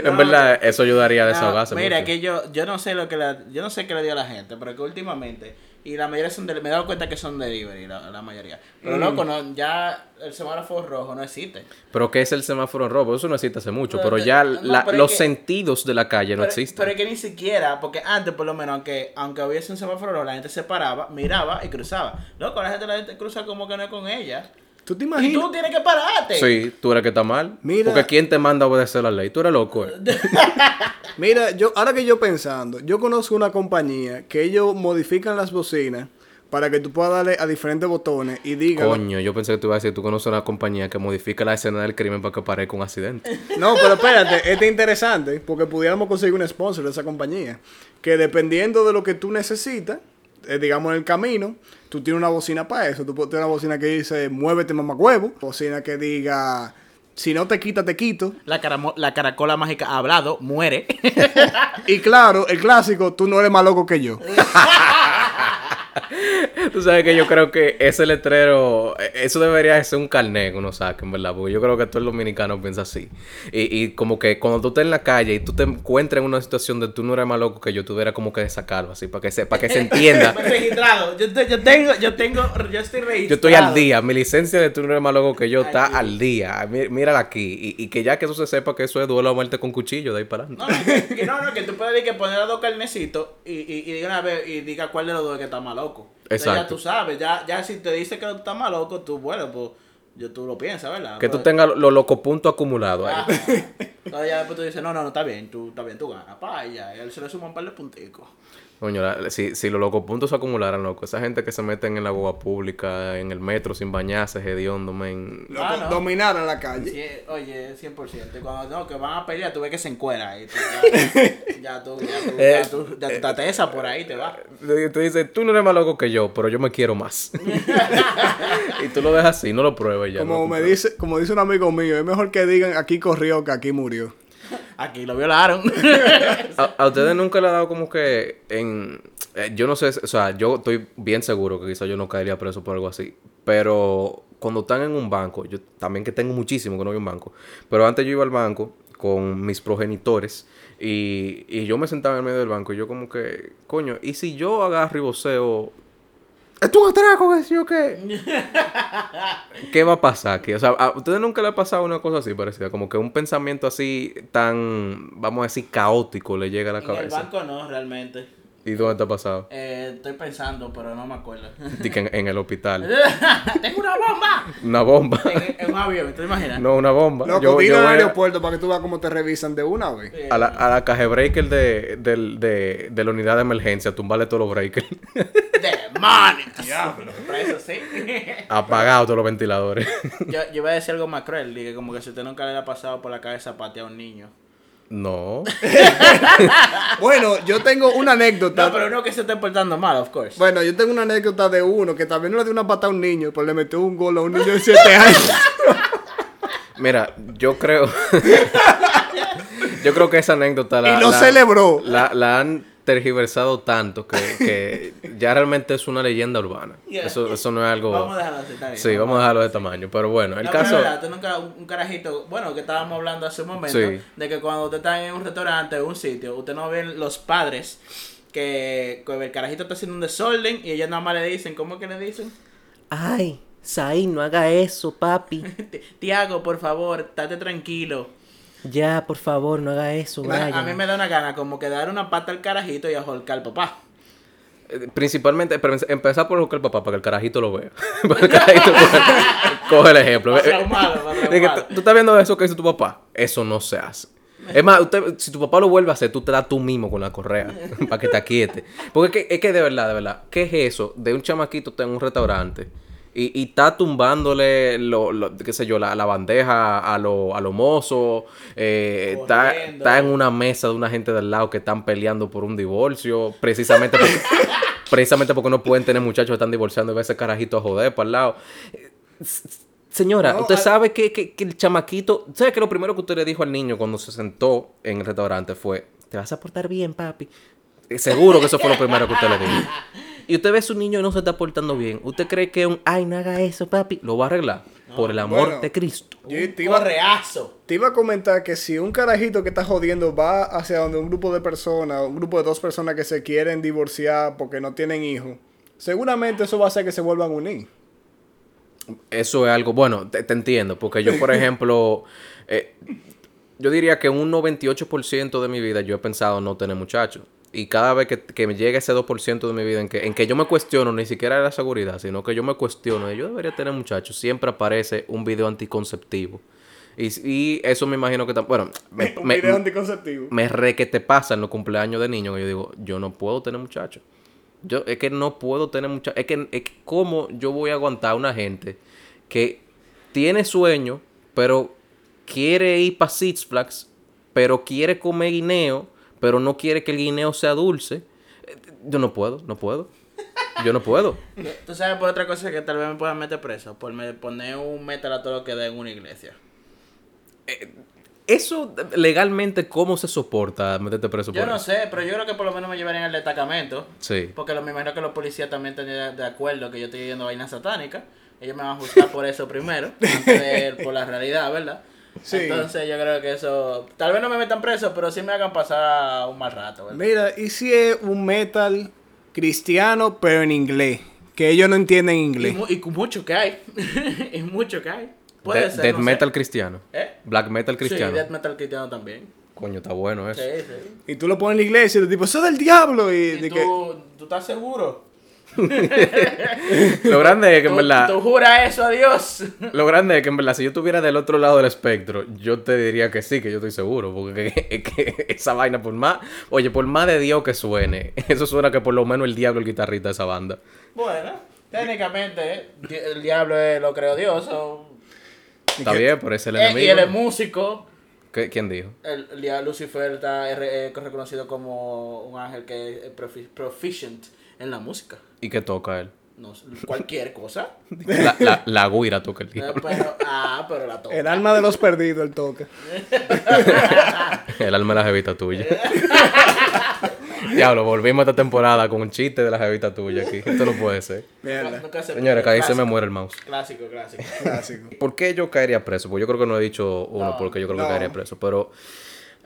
[0.05, 1.75] En verdad, eso ayudaría a desahogarse.
[1.75, 2.05] mira, mucho.
[2.05, 4.15] que yo, yo no sé lo que la, yo no sé qué le dio a
[4.15, 7.17] la gente, pero que últimamente, y la mayoría son de, me he dado cuenta que
[7.17, 8.59] son delivery, la, la mayoría.
[8.83, 8.99] Pero Mm.
[8.99, 11.63] loco, no, ya el semáforo rojo no existe.
[11.91, 13.15] Pero ¿qué es el semáforo rojo?
[13.15, 13.99] Eso no existe hace mucho.
[13.99, 16.77] Pero ya no, la- pero los que- sentidos de la calle no existen.
[16.77, 20.11] pero es que ni siquiera, porque antes por lo menos, aunque, aunque hubiese un semáforo
[20.11, 22.13] rojo, la gente se paraba, miraba y cruzaba.
[22.37, 24.51] Loco, la gente, la gente cruza como que no es con ella.
[24.83, 25.41] ¿Tú te Y imaginas?
[25.43, 26.35] tú tienes que pararte.
[26.35, 27.57] Sí, tú eres que está mal.
[27.61, 29.29] Mira- Porque ¿quién te manda a obedecer la ley?
[29.29, 29.85] Tú eres loco.
[29.85, 29.91] eh.
[31.17, 36.07] Mira, yo ahora que yo pensando, yo conozco una compañía que ellos modifican las bocinas
[36.49, 39.67] para que tú puedas darle a diferentes botones y diga Coño, yo pensé que tú
[39.67, 42.41] ibas a decir, tú conoces una compañía que modifica la escena del crimen para que
[42.41, 43.39] parezca un accidente.
[43.57, 47.59] No, pero espérate, este es interesante porque pudiéramos conseguir un sponsor de esa compañía.
[48.01, 49.99] Que dependiendo de lo que tú necesitas,
[50.47, 51.55] eh, digamos en el camino,
[51.89, 53.05] tú tienes una bocina para eso.
[53.05, 55.33] Tú puedes tener una bocina que dice, muévete mamacuevo.
[55.39, 56.73] Bocina que diga,
[57.15, 58.33] si no te quita, te quito.
[58.45, 58.59] La,
[58.95, 60.87] la caracola mágica ha hablado, muere.
[61.87, 64.19] Y claro, el clásico, tú no eres más loco que yo.
[66.71, 70.51] Tú sabes que yo creo que ese letrero, eh, eso debería de ser un carnet
[70.53, 73.09] que uno saque, en verdad, porque yo creo que todo el dominicano piensa así.
[73.51, 76.25] Y, y como que cuando tú estés en la calle y tú te encuentres en
[76.25, 79.07] una situación de tú no eres más loco que yo, deberías como que sacarlo así,
[79.07, 80.31] para que se, para que se entienda.
[80.33, 81.17] registrado.
[81.17, 83.27] Yo, yo tengo, yo tengo, yo estoy registrado.
[83.29, 85.85] Yo estoy al día, mi licencia de tú no eres más loco que yo está
[85.87, 86.65] al día.
[86.69, 87.75] Mí- Mírala aquí.
[87.77, 89.71] Y, y que ya que eso se sepa que eso es duelo a muerte con
[89.71, 90.63] cuchillo, de ahí para adelante.
[90.71, 93.51] No, no, que, no, no, que tú puedes decir que poner a dos carnecitos y,
[93.53, 95.75] y, y diga una vez y diga cuál de los dos es que está más
[95.81, 96.07] loco.
[96.23, 96.75] Entonces ya Exacto.
[96.75, 99.71] tú sabes, ya, ya si te dice que está más loco, tú, bueno, pues
[100.15, 101.17] yo, tú lo piensas, ¿verdad?
[101.19, 103.25] Que tú Pues, tengas los locos puntos acumulados ahí.
[104.05, 106.35] Entonces ya después tú dices, no, no, no, está bien, tú, está bien, tú ganas,
[106.37, 108.27] pa, y ya, él se le suma un par de punticos.
[108.81, 111.97] Coño, la- si, si los locos puntos se acumularan, loco, esa gente que se meten
[111.97, 115.45] en la boba pública, en el metro sin bañarse, hediondo, men.
[115.55, 115.89] Ah, no.
[115.91, 116.89] Dominaron la calle.
[116.89, 118.39] Sí, oye, 100%.
[118.39, 120.47] Y cuando no, que van a pelear, tú ves que se encuera ahí.
[120.47, 120.53] tú
[121.61, 124.15] ya, ya tú, ya tú, Eh, ya tú, ya tú estás esa por ahí, te
[124.15, 124.35] va.
[124.65, 127.31] Te te dice, tú no eres más loco que yo, pero yo me quiero más.
[128.83, 130.21] y tú lo dejas así, no lo pruebes ya.
[130.21, 132.99] Como no, me tú- dice, como dice un amigo mío, es mejor que digan aquí
[132.99, 134.13] corrió que aquí murió.
[134.81, 135.61] Aquí lo violaron.
[136.57, 139.01] ¿A, a ustedes nunca le ha dado como que en...
[139.35, 142.37] eh, yo no sé, o sea, yo estoy bien seguro que quizás yo no caería
[142.37, 143.15] preso por algo así.
[143.45, 146.99] Pero cuando están en un banco, yo también que tengo muchísimo que no voy a
[146.99, 147.31] un banco.
[147.69, 150.47] Pero antes yo iba al banco con mis progenitores
[150.79, 153.97] y, y yo me sentaba en el medio del banco y yo como que, coño,
[154.01, 155.73] ¿y si yo agarro y voceo...
[156.61, 158.19] ¿Esto es un atraco, que sí o qué?
[159.73, 160.53] ¿Qué va a pasar aquí?
[160.53, 162.69] O sea, ¿a ustedes nunca le ha pasado una cosa así parecida?
[162.69, 166.89] Como que un pensamiento así tan, vamos a decir, caótico le llega a la en
[166.89, 167.23] el cabeza.
[167.23, 168.40] banco no, realmente.
[168.63, 169.47] ¿Y dónde te ha pasado?
[169.49, 171.49] Eh, estoy pensando, pero no me acuerdo.
[171.83, 172.87] En, en el hospital.
[173.61, 174.45] ¡Tengo una bomba!
[174.63, 175.21] Una bomba.
[175.25, 176.59] En, en un avión, ¿te imaginas?
[176.59, 177.25] No, una bomba.
[177.25, 179.91] Loco, Yo- yo al a- aeropuerto para que tú veas cómo te revisan de una
[179.91, 180.13] vez.
[180.13, 183.95] Eh, a la, a la caja breaker de, del- de, de la unidad de emergencia,
[183.95, 184.87] tumbarle todos los breakers.
[185.93, 186.95] ¡Demonios!
[187.25, 187.79] Por eso sí.
[188.49, 189.87] Apagado todos los ventiladores.
[190.27, 191.53] yo, yo iba a decir algo más cruel.
[191.53, 193.97] Dije, como que si usted nunca le ha pasado por la cabeza patear a un
[193.97, 194.29] niño.
[194.91, 195.43] No.
[196.99, 198.67] Bueno, yo tengo una anécdota.
[198.67, 200.35] No, pero no que se esté portando mal, of course.
[200.37, 202.89] Bueno, yo tengo una anécdota de uno que también no le dio una patada a
[202.91, 205.31] un niño, pero le metió un gol a un niño de 7 años.
[206.77, 207.89] Mira, yo creo.
[209.83, 210.89] yo creo que esa anécdota la.
[210.97, 211.81] Y lo la- celebró.
[211.83, 216.75] La, la han tergiversado tanto que, que ya realmente es una leyenda urbana.
[216.91, 217.05] Yeah.
[217.05, 217.91] Eso, eso no es algo.
[217.91, 218.77] Vamos a dejarlo así, está bien.
[218.77, 219.89] Sí, vamos a dejarlo de tamaño.
[219.89, 220.77] Pero bueno, el No, caso.
[220.77, 224.01] es verdad, tú nunca, un, carajito, bueno, que estábamos hablando hace un momento, Sí.
[224.15, 227.17] de que cuando usted está en un restaurante o un sitio, usted no ve los
[227.17, 227.79] padres
[228.33, 231.75] que, que el carajito está haciendo un desorden y ellos nada más le dicen, ¿cómo
[231.75, 232.31] es que le dicen?
[232.89, 235.43] Ay, Saí, no haga eso, papi.
[235.99, 238.09] Tiago, por favor, estate tranquilo.
[238.63, 241.67] Ya, por favor, no haga eso, A, a mí me da una gana como que
[241.69, 243.77] dar una pata al carajito y ajolcar al papá.
[244.69, 247.71] Eh, Principalmente, pero empezar por buscar el papá para que el carajito lo vea.
[248.07, 248.97] Para que el carajito coge,
[249.69, 250.39] coge el ejemplo.
[250.39, 251.01] Traumarlo.
[251.69, 253.01] tú, estás viendo eso que dice tu papá.
[253.13, 254.07] Eso no se hace.
[254.53, 256.89] Es más, usted- si tu papá lo vuelve a hacer, tú te das tú mismo
[256.89, 257.47] con la correa
[257.89, 258.63] para que te aquiete.
[258.93, 261.71] Porque es que, es que de verdad, de verdad, ¿qué es eso de un chamaquito
[261.71, 262.67] está en un restaurante
[263.13, 267.41] y, y está tumbándole, lo, lo- qué sé yo, la, la bandeja a los a
[267.41, 268.23] lo mozos?
[268.55, 272.43] eh, está, está en una mesa de una gente del lado que están peleando por
[272.43, 274.13] un divorcio, precisamente porque,
[274.89, 277.93] precisamente porque no pueden tener muchachos que están divorciando y ve ese carajito a joder
[277.95, 278.35] para el lado.
[279.89, 282.25] Señora, No, usted al- sabe que, que- que el chamaquito...
[282.33, 285.05] ¿Sabe que lo primero que usted le dijo al niño cuando se sentó en el
[285.05, 285.85] restaurante fue...
[286.09, 287.27] Te vas a portar bien, papi.
[287.89, 289.51] Eh, Seguro que eso fue lo primero que usted le dijo.
[290.27, 291.99] Y usted ve a su niño y no se está portando bien.
[292.03, 292.79] ¿Usted cree que un...
[292.85, 293.99] Ay, no haga eso, papi?
[294.03, 294.63] Lo va a arreglar.
[294.95, 295.61] por el amor bueno.
[295.61, 296.17] de Cristo.
[296.27, 297.59] Yo te iba, correazo.
[297.65, 301.07] te iba a comentar que si un carajito que está jodiendo va hacia donde un
[301.07, 305.03] grupo de personas, un grupo de dos personas que se quieren divorciar porque no tienen
[305.03, 305.37] hijos,
[305.77, 307.67] seguramente eso va a hacer que se vuelvan a unir.
[309.09, 312.03] Eso es algo, bueno, te, te entiendo, porque yo, por ejemplo,
[312.47, 312.75] eh,
[313.57, 317.23] yo diría que un 98% de mi vida yo he pensado no tener muchachos.
[317.53, 320.13] Y cada vez que, que me llega ese 2% de mi vida en que, en
[320.13, 323.17] que yo me cuestiono, ni siquiera de la seguridad, sino que yo me cuestiono, de
[323.17, 326.39] yo debería tener muchachos, siempre aparece un video anticonceptivo.
[326.97, 328.33] Y, y eso me imagino que...
[328.33, 330.27] Bueno, me, un me- video anticonceptivo.
[330.29, 333.11] me re que te pasa en los cumpleaños de niños que yo digo, yo no
[333.11, 334.01] puedo tener muchachos.
[334.63, 336.17] Yo, es que no puedo tener muchachos.
[336.19, 338.77] Es que, es que cómo yo voy a aguantar a una gente
[339.27, 339.59] que
[340.13, 341.01] tiene sueño,
[341.33, 341.73] pero
[342.25, 343.89] quiere ir para Six Flags,
[344.33, 345.87] pero quiere comer guineo,
[346.21, 348.03] pero no quiere que el guineo sea dulce.
[348.43, 348.55] Eh,
[348.85, 349.89] Yo no puedo, no puedo.
[350.63, 351.17] Yo no puedo.
[351.65, 353.73] Tú sabes por otra cosa que tal vez me puedan meter preso.
[353.77, 356.33] Por me poner un metal a todo lo que dé en una iglesia.
[358.27, 361.65] Eso legalmente, ¿cómo se soporta meterte preso Yo por no eso?
[361.65, 363.87] sé, pero yo creo que por lo menos me llevarían al destacamento.
[363.99, 364.31] Sí.
[364.33, 367.25] Porque lo, me imagino que los policías también tenían de acuerdo que yo estoy yendo
[367.25, 368.03] vainas satánicas.
[368.39, 371.81] Ellos me van a juzgar por eso primero, antes de ir por la realidad, ¿verdad?
[372.23, 372.37] Sí.
[372.41, 375.51] Entonces yo creo que eso, tal vez no me metan preso, pero sí me hagan
[375.53, 376.97] pasar un mal rato, ¿verdad?
[376.99, 378.91] Mira, ¿y si es un metal
[379.33, 380.99] cristiano pero en inglés?
[381.35, 382.53] Que ellos no entienden Y, inglés.
[382.55, 383.59] mu- y con mucho que hay,
[384.33, 385.09] y mucho que hay.
[385.41, 386.03] Puede De- ser, death no sé.
[386.03, 386.79] metal cristiano.
[386.93, 387.09] ¿Eh?
[387.23, 388.11] Black metal cristiano.
[388.11, 389.27] Sí, death metal cristiano también.
[389.55, 390.41] Coño, está bueno eso.
[390.41, 391.01] Sí, sí.
[391.07, 393.11] Y tú lo pones en la iglesia y el tipo, eso es del diablo.
[393.11, 393.63] Y, ¿Y de tú, que,
[394.17, 395.05] tú estás seguro?
[397.03, 399.43] Lo grande es que en ¿Tú, verdad, tú juras eso a Dios?
[399.73, 402.59] lo grande es que en verdad, si yo estuviera del otro lado del espectro, yo
[402.61, 404.51] te diría que sí, que yo estoy seguro, porque
[404.83, 408.81] que esa vaina por más, oye, por más de Dios que suene, eso suena que
[408.81, 410.59] por lo menos el diablo es el guitarrista de esa banda.
[410.95, 411.33] Bueno,
[411.69, 414.47] técnicamente el diablo es lo creó Dios.
[414.51, 414.87] o-
[415.77, 416.91] Está bien, pero es el Eh, y enemigo.
[416.91, 417.87] él es músico.
[418.33, 418.89] ¿Qué- ¿Quién dijo?
[419.03, 424.25] El, el Lucifer está eh, re- eh, reconocido como un ángel que es profi- proficient
[424.61, 425.17] en la música.
[425.41, 426.09] ¿Y qué toca él?
[426.37, 427.69] No sé, cualquier cosa.
[428.07, 429.81] La, la, la guira toca el Eh, diablo.
[429.87, 431.15] pero, ah, pero la toca.
[431.15, 432.65] el alma de los perdidos, el toque.
[434.59, 435.65] El alma de la jevita tuya.
[437.55, 440.37] Diablo, volvimos esta temporada con un chiste de la jevita tuya aquí.
[440.45, 441.25] Esto no puede ser.
[441.41, 441.81] Mierda.
[442.03, 443.35] Señores, que ahí se me muere el mouse.
[443.45, 444.23] Clásico, clásico.
[444.43, 444.89] Clásico.
[444.99, 446.09] ¿Por qué yo caería preso?
[446.09, 447.83] Pues yo creo que no he dicho uno No, porque yo creo no.
[447.83, 448.37] que caería preso.
[448.39, 448.71] Pero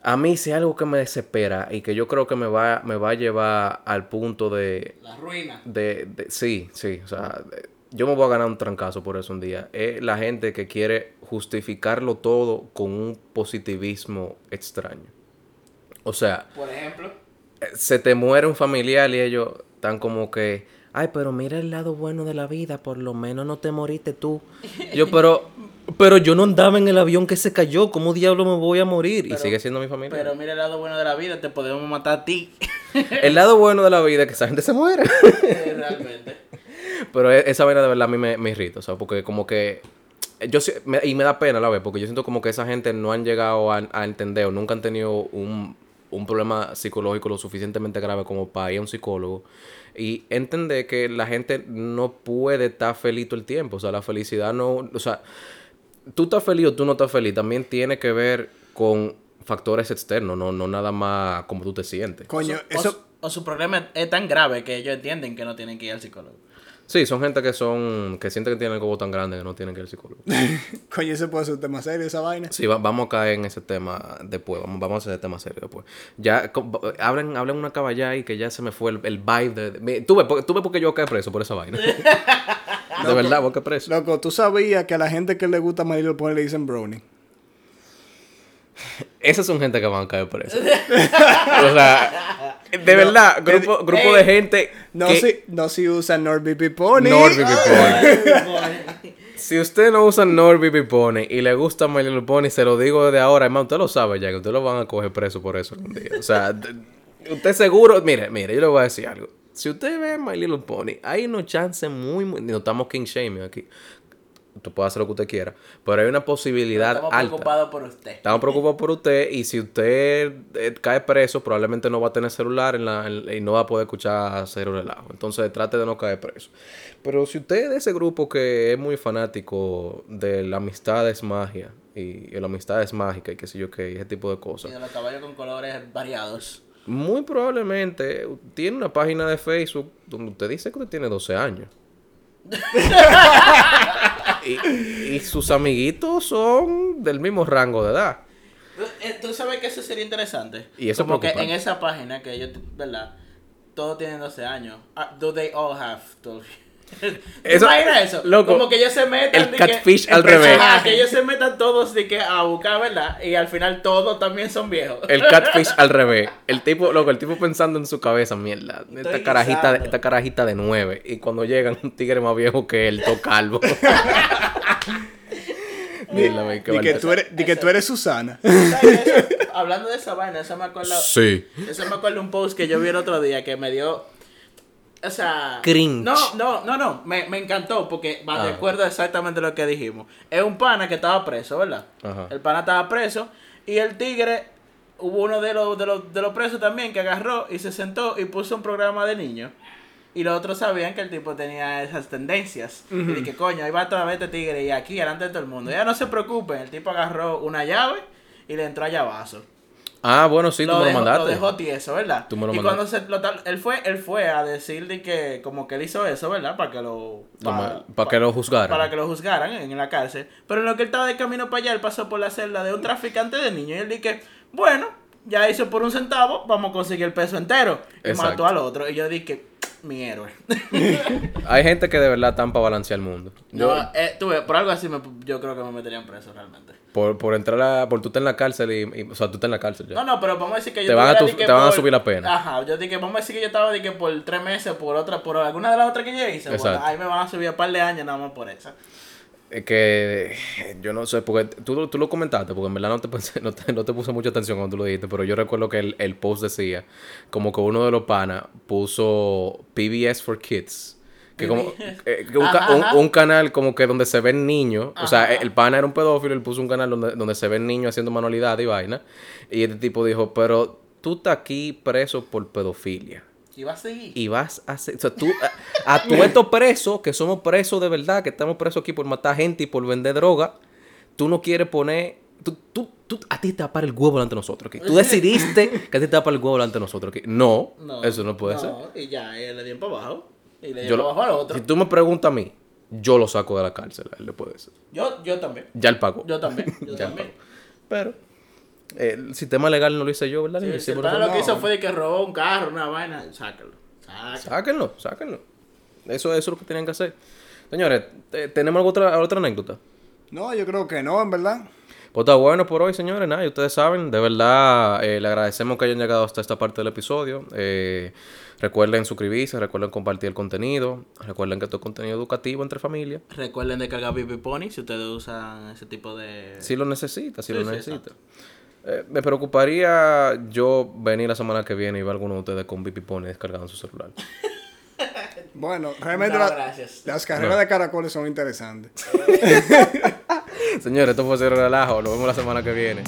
[0.02, 2.82] a mí si hay algo que me desespera y que yo creo que me va,
[2.84, 5.60] me va a llevar al punto de, La ruina.
[5.64, 7.00] de, de- Sí, sí.
[7.04, 9.68] O sea, de- yo me voy a ganar un trancazo por eso un día.
[9.72, 15.06] Es la gente que quiere justificarlo todo con un positivismo extraño.
[16.02, 17.10] O sea, Por ejemplo.
[17.60, 21.70] eh, se te muere un familiar y ellos están como que, ay, pero mira el
[21.70, 24.40] lado bueno de la vida, por lo menos no te moriste tú.
[24.94, 25.48] Yo, pero,
[25.98, 28.84] pero yo no andaba en el avión que se cayó, ¿cómo diablo me voy a
[28.84, 29.26] morir?
[29.26, 30.16] y sigue siendo mi familia.
[30.16, 32.50] Pero mira el lado bueno de la vida, te podemos matar a ti.
[33.22, 35.02] El lado bueno de la vida es que esa gente se muere.
[35.76, 36.36] Realmente.
[37.12, 39.46] pero e- esa vaina de verdad a mí me, me irrita, o sea, porque como
[39.46, 39.82] que...
[40.48, 42.92] Yo, me- y me da pena la vez, porque yo siento como que esa gente
[42.92, 45.76] no han llegado a, a entender o nunca han tenido un,
[46.10, 49.44] un problema psicológico lo suficientemente grave como para ir a un psicólogo.
[49.94, 53.76] Y entender que la gente no puede estar feliz todo el tiempo.
[53.76, 54.88] O sea, la felicidad no...
[54.92, 55.22] O sea,
[56.14, 60.36] tú estás feliz o tú no estás feliz también tiene que ver con factores externos,
[60.36, 62.26] no, no nada más como tú te sientes.
[62.26, 62.90] Coño, o, eso...
[62.92, 65.92] su- o su problema es tan grave que ellos entienden que no tienen que ir
[65.92, 66.36] al psicólogo.
[66.88, 68.18] Sí, son gente que son...
[68.20, 70.22] que sienten que tienen el cobo tan grande que no tienen que ir al psicólogo.
[70.94, 72.48] Coño, ese puede ser un tema serio, esa vaina.
[72.52, 74.60] Sí, va- vamos a caer en ese tema después.
[74.60, 75.84] Vamos, vamos a hacer ese tema serio después.
[76.16, 76.52] Ya,
[77.00, 79.70] hablen, hablen una caballá y que ya se me fue el, el vibe de...
[79.72, 81.76] de- me- Tú ves, por- tú ves por qué yo caí preso por esa vaina.
[83.06, 83.90] de verdad, vos caí preso.
[83.90, 86.66] Loco, tú sabías que a la gente que le gusta My Little Pony le dicen
[86.66, 87.02] brownie.
[89.20, 90.58] Esas son gente que van a caer preso.
[90.58, 95.16] o sea, de verdad, grupo, grupo de gente No, que...
[95.16, 97.08] si, no si usan NordVPN Pony.
[97.08, 99.14] NordVPN.
[99.36, 103.06] Si usted no usa NordVPN Pony y le gusta My Little Pony, se lo digo
[103.06, 105.56] desde ahora, hermano, usted lo sabe ya, que usted lo van a coger preso por
[105.56, 106.10] eso algún día.
[106.18, 106.54] O sea,
[107.30, 109.28] usted seguro, mire, mire, yo le voy a decir algo.
[109.56, 113.42] Si usted ve My Little Pony, hay unos chances muy, muy, no estamos king shaming
[113.42, 113.66] aquí.
[114.54, 115.54] Usted puede hacer lo que usted quiera,
[115.84, 117.28] pero hay una posibilidad Estamos alta.
[117.28, 118.10] preocupados por usted.
[118.12, 122.30] Estamos preocupados por usted y si usted eh, cae preso, probablemente no va a tener
[122.30, 125.08] celular en la, en- y no va a poder escuchar cero relajo.
[125.10, 126.48] Entonces trate de no caer preso.
[127.02, 131.22] Pero si usted es de ese grupo que es muy fanático de la amistad es
[131.22, 132.00] magia y,
[132.34, 134.40] y la amistad es mágica y qué sé yo qué, y ese tipo de Y
[134.40, 136.62] cosas, de los caballos con colores variados.
[136.86, 141.68] Muy probablemente tiene una página de Facebook donde usted dice que usted tiene 12 años.
[144.44, 148.18] y, y sus amiguitos son del mismo rango de edad.
[149.00, 150.68] Eh, ¿Tú sabes que eso sería interesante?
[150.76, 153.16] Y eso es Como que en esa página que ellos, ¿verdad?
[153.74, 154.78] Todos tienen 12 años.
[154.94, 156.46] Ah, do they all have 12?
[157.00, 157.06] ¿Tú
[157.44, 158.20] Eso- eso?
[158.24, 159.42] loco, Como que ellos se metan...
[159.42, 160.58] el que- catfish al Ajá, revés.
[160.84, 163.20] que ellos se metan todos de que a buscar, ¿verdad?
[163.22, 164.98] Y al final todos también son viejos.
[165.08, 166.30] El catfish al revés.
[166.46, 168.84] El tipo, loco, el tipo pensando en su cabeza, mierda.
[168.96, 169.84] Esta carajita, guisando.
[169.84, 171.02] esta carajita de nueve.
[171.04, 173.60] Y cuando llegan un tigre más viejo que él, todo calvo.
[176.14, 178.38] Qué Di que, tú eres, di que tú eres Susana.
[179.52, 180.94] Hablando de esa vaina, eso me acuerdo...
[181.00, 181.46] Sí.
[181.68, 184.04] Eso me acuerdo de un post que yo vi el otro día que me dio.
[185.04, 185.60] O sea.
[185.62, 186.02] Cringe.
[186.04, 187.02] No, no, no, no.
[187.04, 188.46] Me, me encantó porque me Ah.
[188.46, 190.06] recuerdo exactamente lo que dijimos.
[190.30, 191.84] Es un pana que estaba preso, ¿verdad?
[192.02, 192.26] Ajá.
[192.30, 193.28] El pana estaba preso
[193.66, 194.48] y el tigre.
[194.98, 198.18] Hubo uno de los, de, los, de los presos también que agarró y se sentó
[198.18, 199.52] y puso un programa de niños.
[200.14, 202.84] Y los otros sabían que el tipo tenía esas tendencias.
[202.90, 205.48] Y dije, coño, ahí va otra vez este tigre y aquí delante de todo el
[205.48, 205.70] mundo.
[205.70, 208.00] Ya no se preocupen, el tipo agarró una llave
[208.48, 209.44] y le entró a llavazo
[210.08, 211.18] Ah, bueno, sí, tú me lo mandaste.
[211.24, 212.26] Lo dejó tieso, ¿verdad?
[212.28, 212.76] Tú me lo y mandaste.
[212.76, 215.82] cuando se lo tal- él fue, él fue a decir de que como que él
[215.82, 216.56] hizo eso, ¿verdad?
[216.56, 218.68] Para que lo Para, que lo juzgaran.
[218.70, 220.28] para que lo juzgaran en la cárcel.
[220.46, 222.62] Pero en lo que él estaba de camino para allá, él pasó por la celda
[222.62, 224.20] de un traficante de niños y él dije,
[224.52, 224.86] bueno,
[225.24, 227.80] ya hizo por un centavo, vamos a conseguir el peso entero.
[228.04, 228.30] Y Exacto.
[228.30, 228.88] mató al otro.
[228.88, 229.44] Y yo dije,
[229.82, 230.30] mi héroe.
[231.46, 233.32] Hay gente que de verdad están para balancear el mundo.
[233.52, 236.32] Yo, no, eh, tú ves, por algo así me- yo creo que me meterían preso
[236.32, 236.74] realmente.
[236.96, 237.88] Por, por entrar a...
[237.88, 239.86] Por tú estar en la cárcel y, y- O sea, tú estás en la cárcel
[239.86, 239.94] ya.
[239.94, 241.72] No, no, pero vamos a decir que yo Te van a tu- te van a
[241.72, 242.34] subir la pena.
[242.34, 244.96] Ajá, yo dije, vamos a decir que yo estaba de que por tres meses, por
[244.96, 247.50] otra, por alguna de las otras que yo hice, bueno, ahí me van a subir
[247.50, 248.74] un par de años nada más por esa.
[249.48, 250.34] Es que
[250.80, 253.52] yo no sé, porque tú, tú lo comentaste, porque en verdad no te, pensé- no,
[253.52, 255.96] te, no te puse mucha atención cuando tú lo dijiste, pero yo recuerdo que el,
[255.98, 256.84] el post decía,
[257.30, 260.95] como que uno de los panas puso PBS for Kids.
[261.36, 261.72] Que como
[262.06, 262.94] eh, que un, Ajá, un- ajá.
[262.96, 266.32] un canal como que donde se ven niños, o sea, el pana era un pedófilo,
[266.34, 269.02] él puso un canal donde, donde se ven niños haciendo manualidad y vaina,
[269.50, 273.22] y este tipo dijo, pero tú estás aquí preso por pedofilia.
[273.54, 274.12] Y va a seguir.
[274.14, 275.26] Y vas a hacer, o sea, tú,
[275.86, 279.06] a, a todos estos presos, que somos presos de verdad, que estamos presos aquí por
[279.06, 280.54] matar gente y por vender droga,
[281.16, 284.16] tú no quieres poner, tú, tú, tú- a ti te va a parar el huevo
[284.18, 284.80] delante de nosotros aquí.
[284.86, 287.22] Tú decidiste que a ti te va a parar el huevo delante de nosotros aquí.
[287.26, 287.72] No,
[288.04, 288.72] eso no puede ser.
[288.94, 290.32] Y ya, él le dio para abajo.
[290.62, 291.56] Y le dio Yo lo- abajo al otro.
[291.58, 292.52] si tú me preguntas a mí,
[292.90, 294.72] yo lo saco de la cárcel, él le puede decir.
[294.92, 295.66] Yo, yo también.
[295.74, 296.24] Ya él pagó.
[296.26, 296.74] Yo también.
[296.80, 297.32] Yo Ya también.
[297.88, 298.14] Pero
[298.96, 300.60] eh, el sistema legal no lo hice yo, ¿verdad?
[300.60, 301.38] Sí, el lo que no.
[301.38, 303.32] hizo fue de que robó un carro, una vaina.
[303.32, 303.72] Sácalo.
[304.38, 305.40] Sáquenlo, sáquenlo.
[306.06, 307.14] Eso, eso es lo que tienen que hacer.
[307.70, 309.76] Señores, ¿te- ¿tenemos alguna otra, otra anécdota?
[310.30, 311.68] No, yo creo que no, en verdad.
[312.16, 313.28] Pues está bueno por hoy, señores.
[313.28, 316.80] Nada, y ustedes saben, de verdad, eh, le agradecemos que hayan llegado hasta esta parte
[316.80, 317.44] del episodio.
[317.54, 318.14] Eh,
[318.58, 321.04] recuerden suscribirse, recuerden compartir el contenido.
[321.20, 323.20] Recuerden que esto es contenido educativo entre familia.
[323.28, 326.54] Recuerden de cargar BB Pony si ustedes usan ese tipo de...
[326.58, 328.12] Si lo necesita, si Sí, lo sí, necesita.
[328.86, 332.64] Eh, me preocuparía yo venir la semana que viene y ver a alguno de ustedes
[332.64, 334.08] con BP Pony descargado en su celular.
[335.58, 337.02] Bueno, realmente No, la- gracias.
[337.06, 338.90] las carreras de caracoles son interesantes.
[340.82, 342.02] Señores, esto fue Cero Relajo.
[342.02, 343.02] Nos vemos la semana que viene.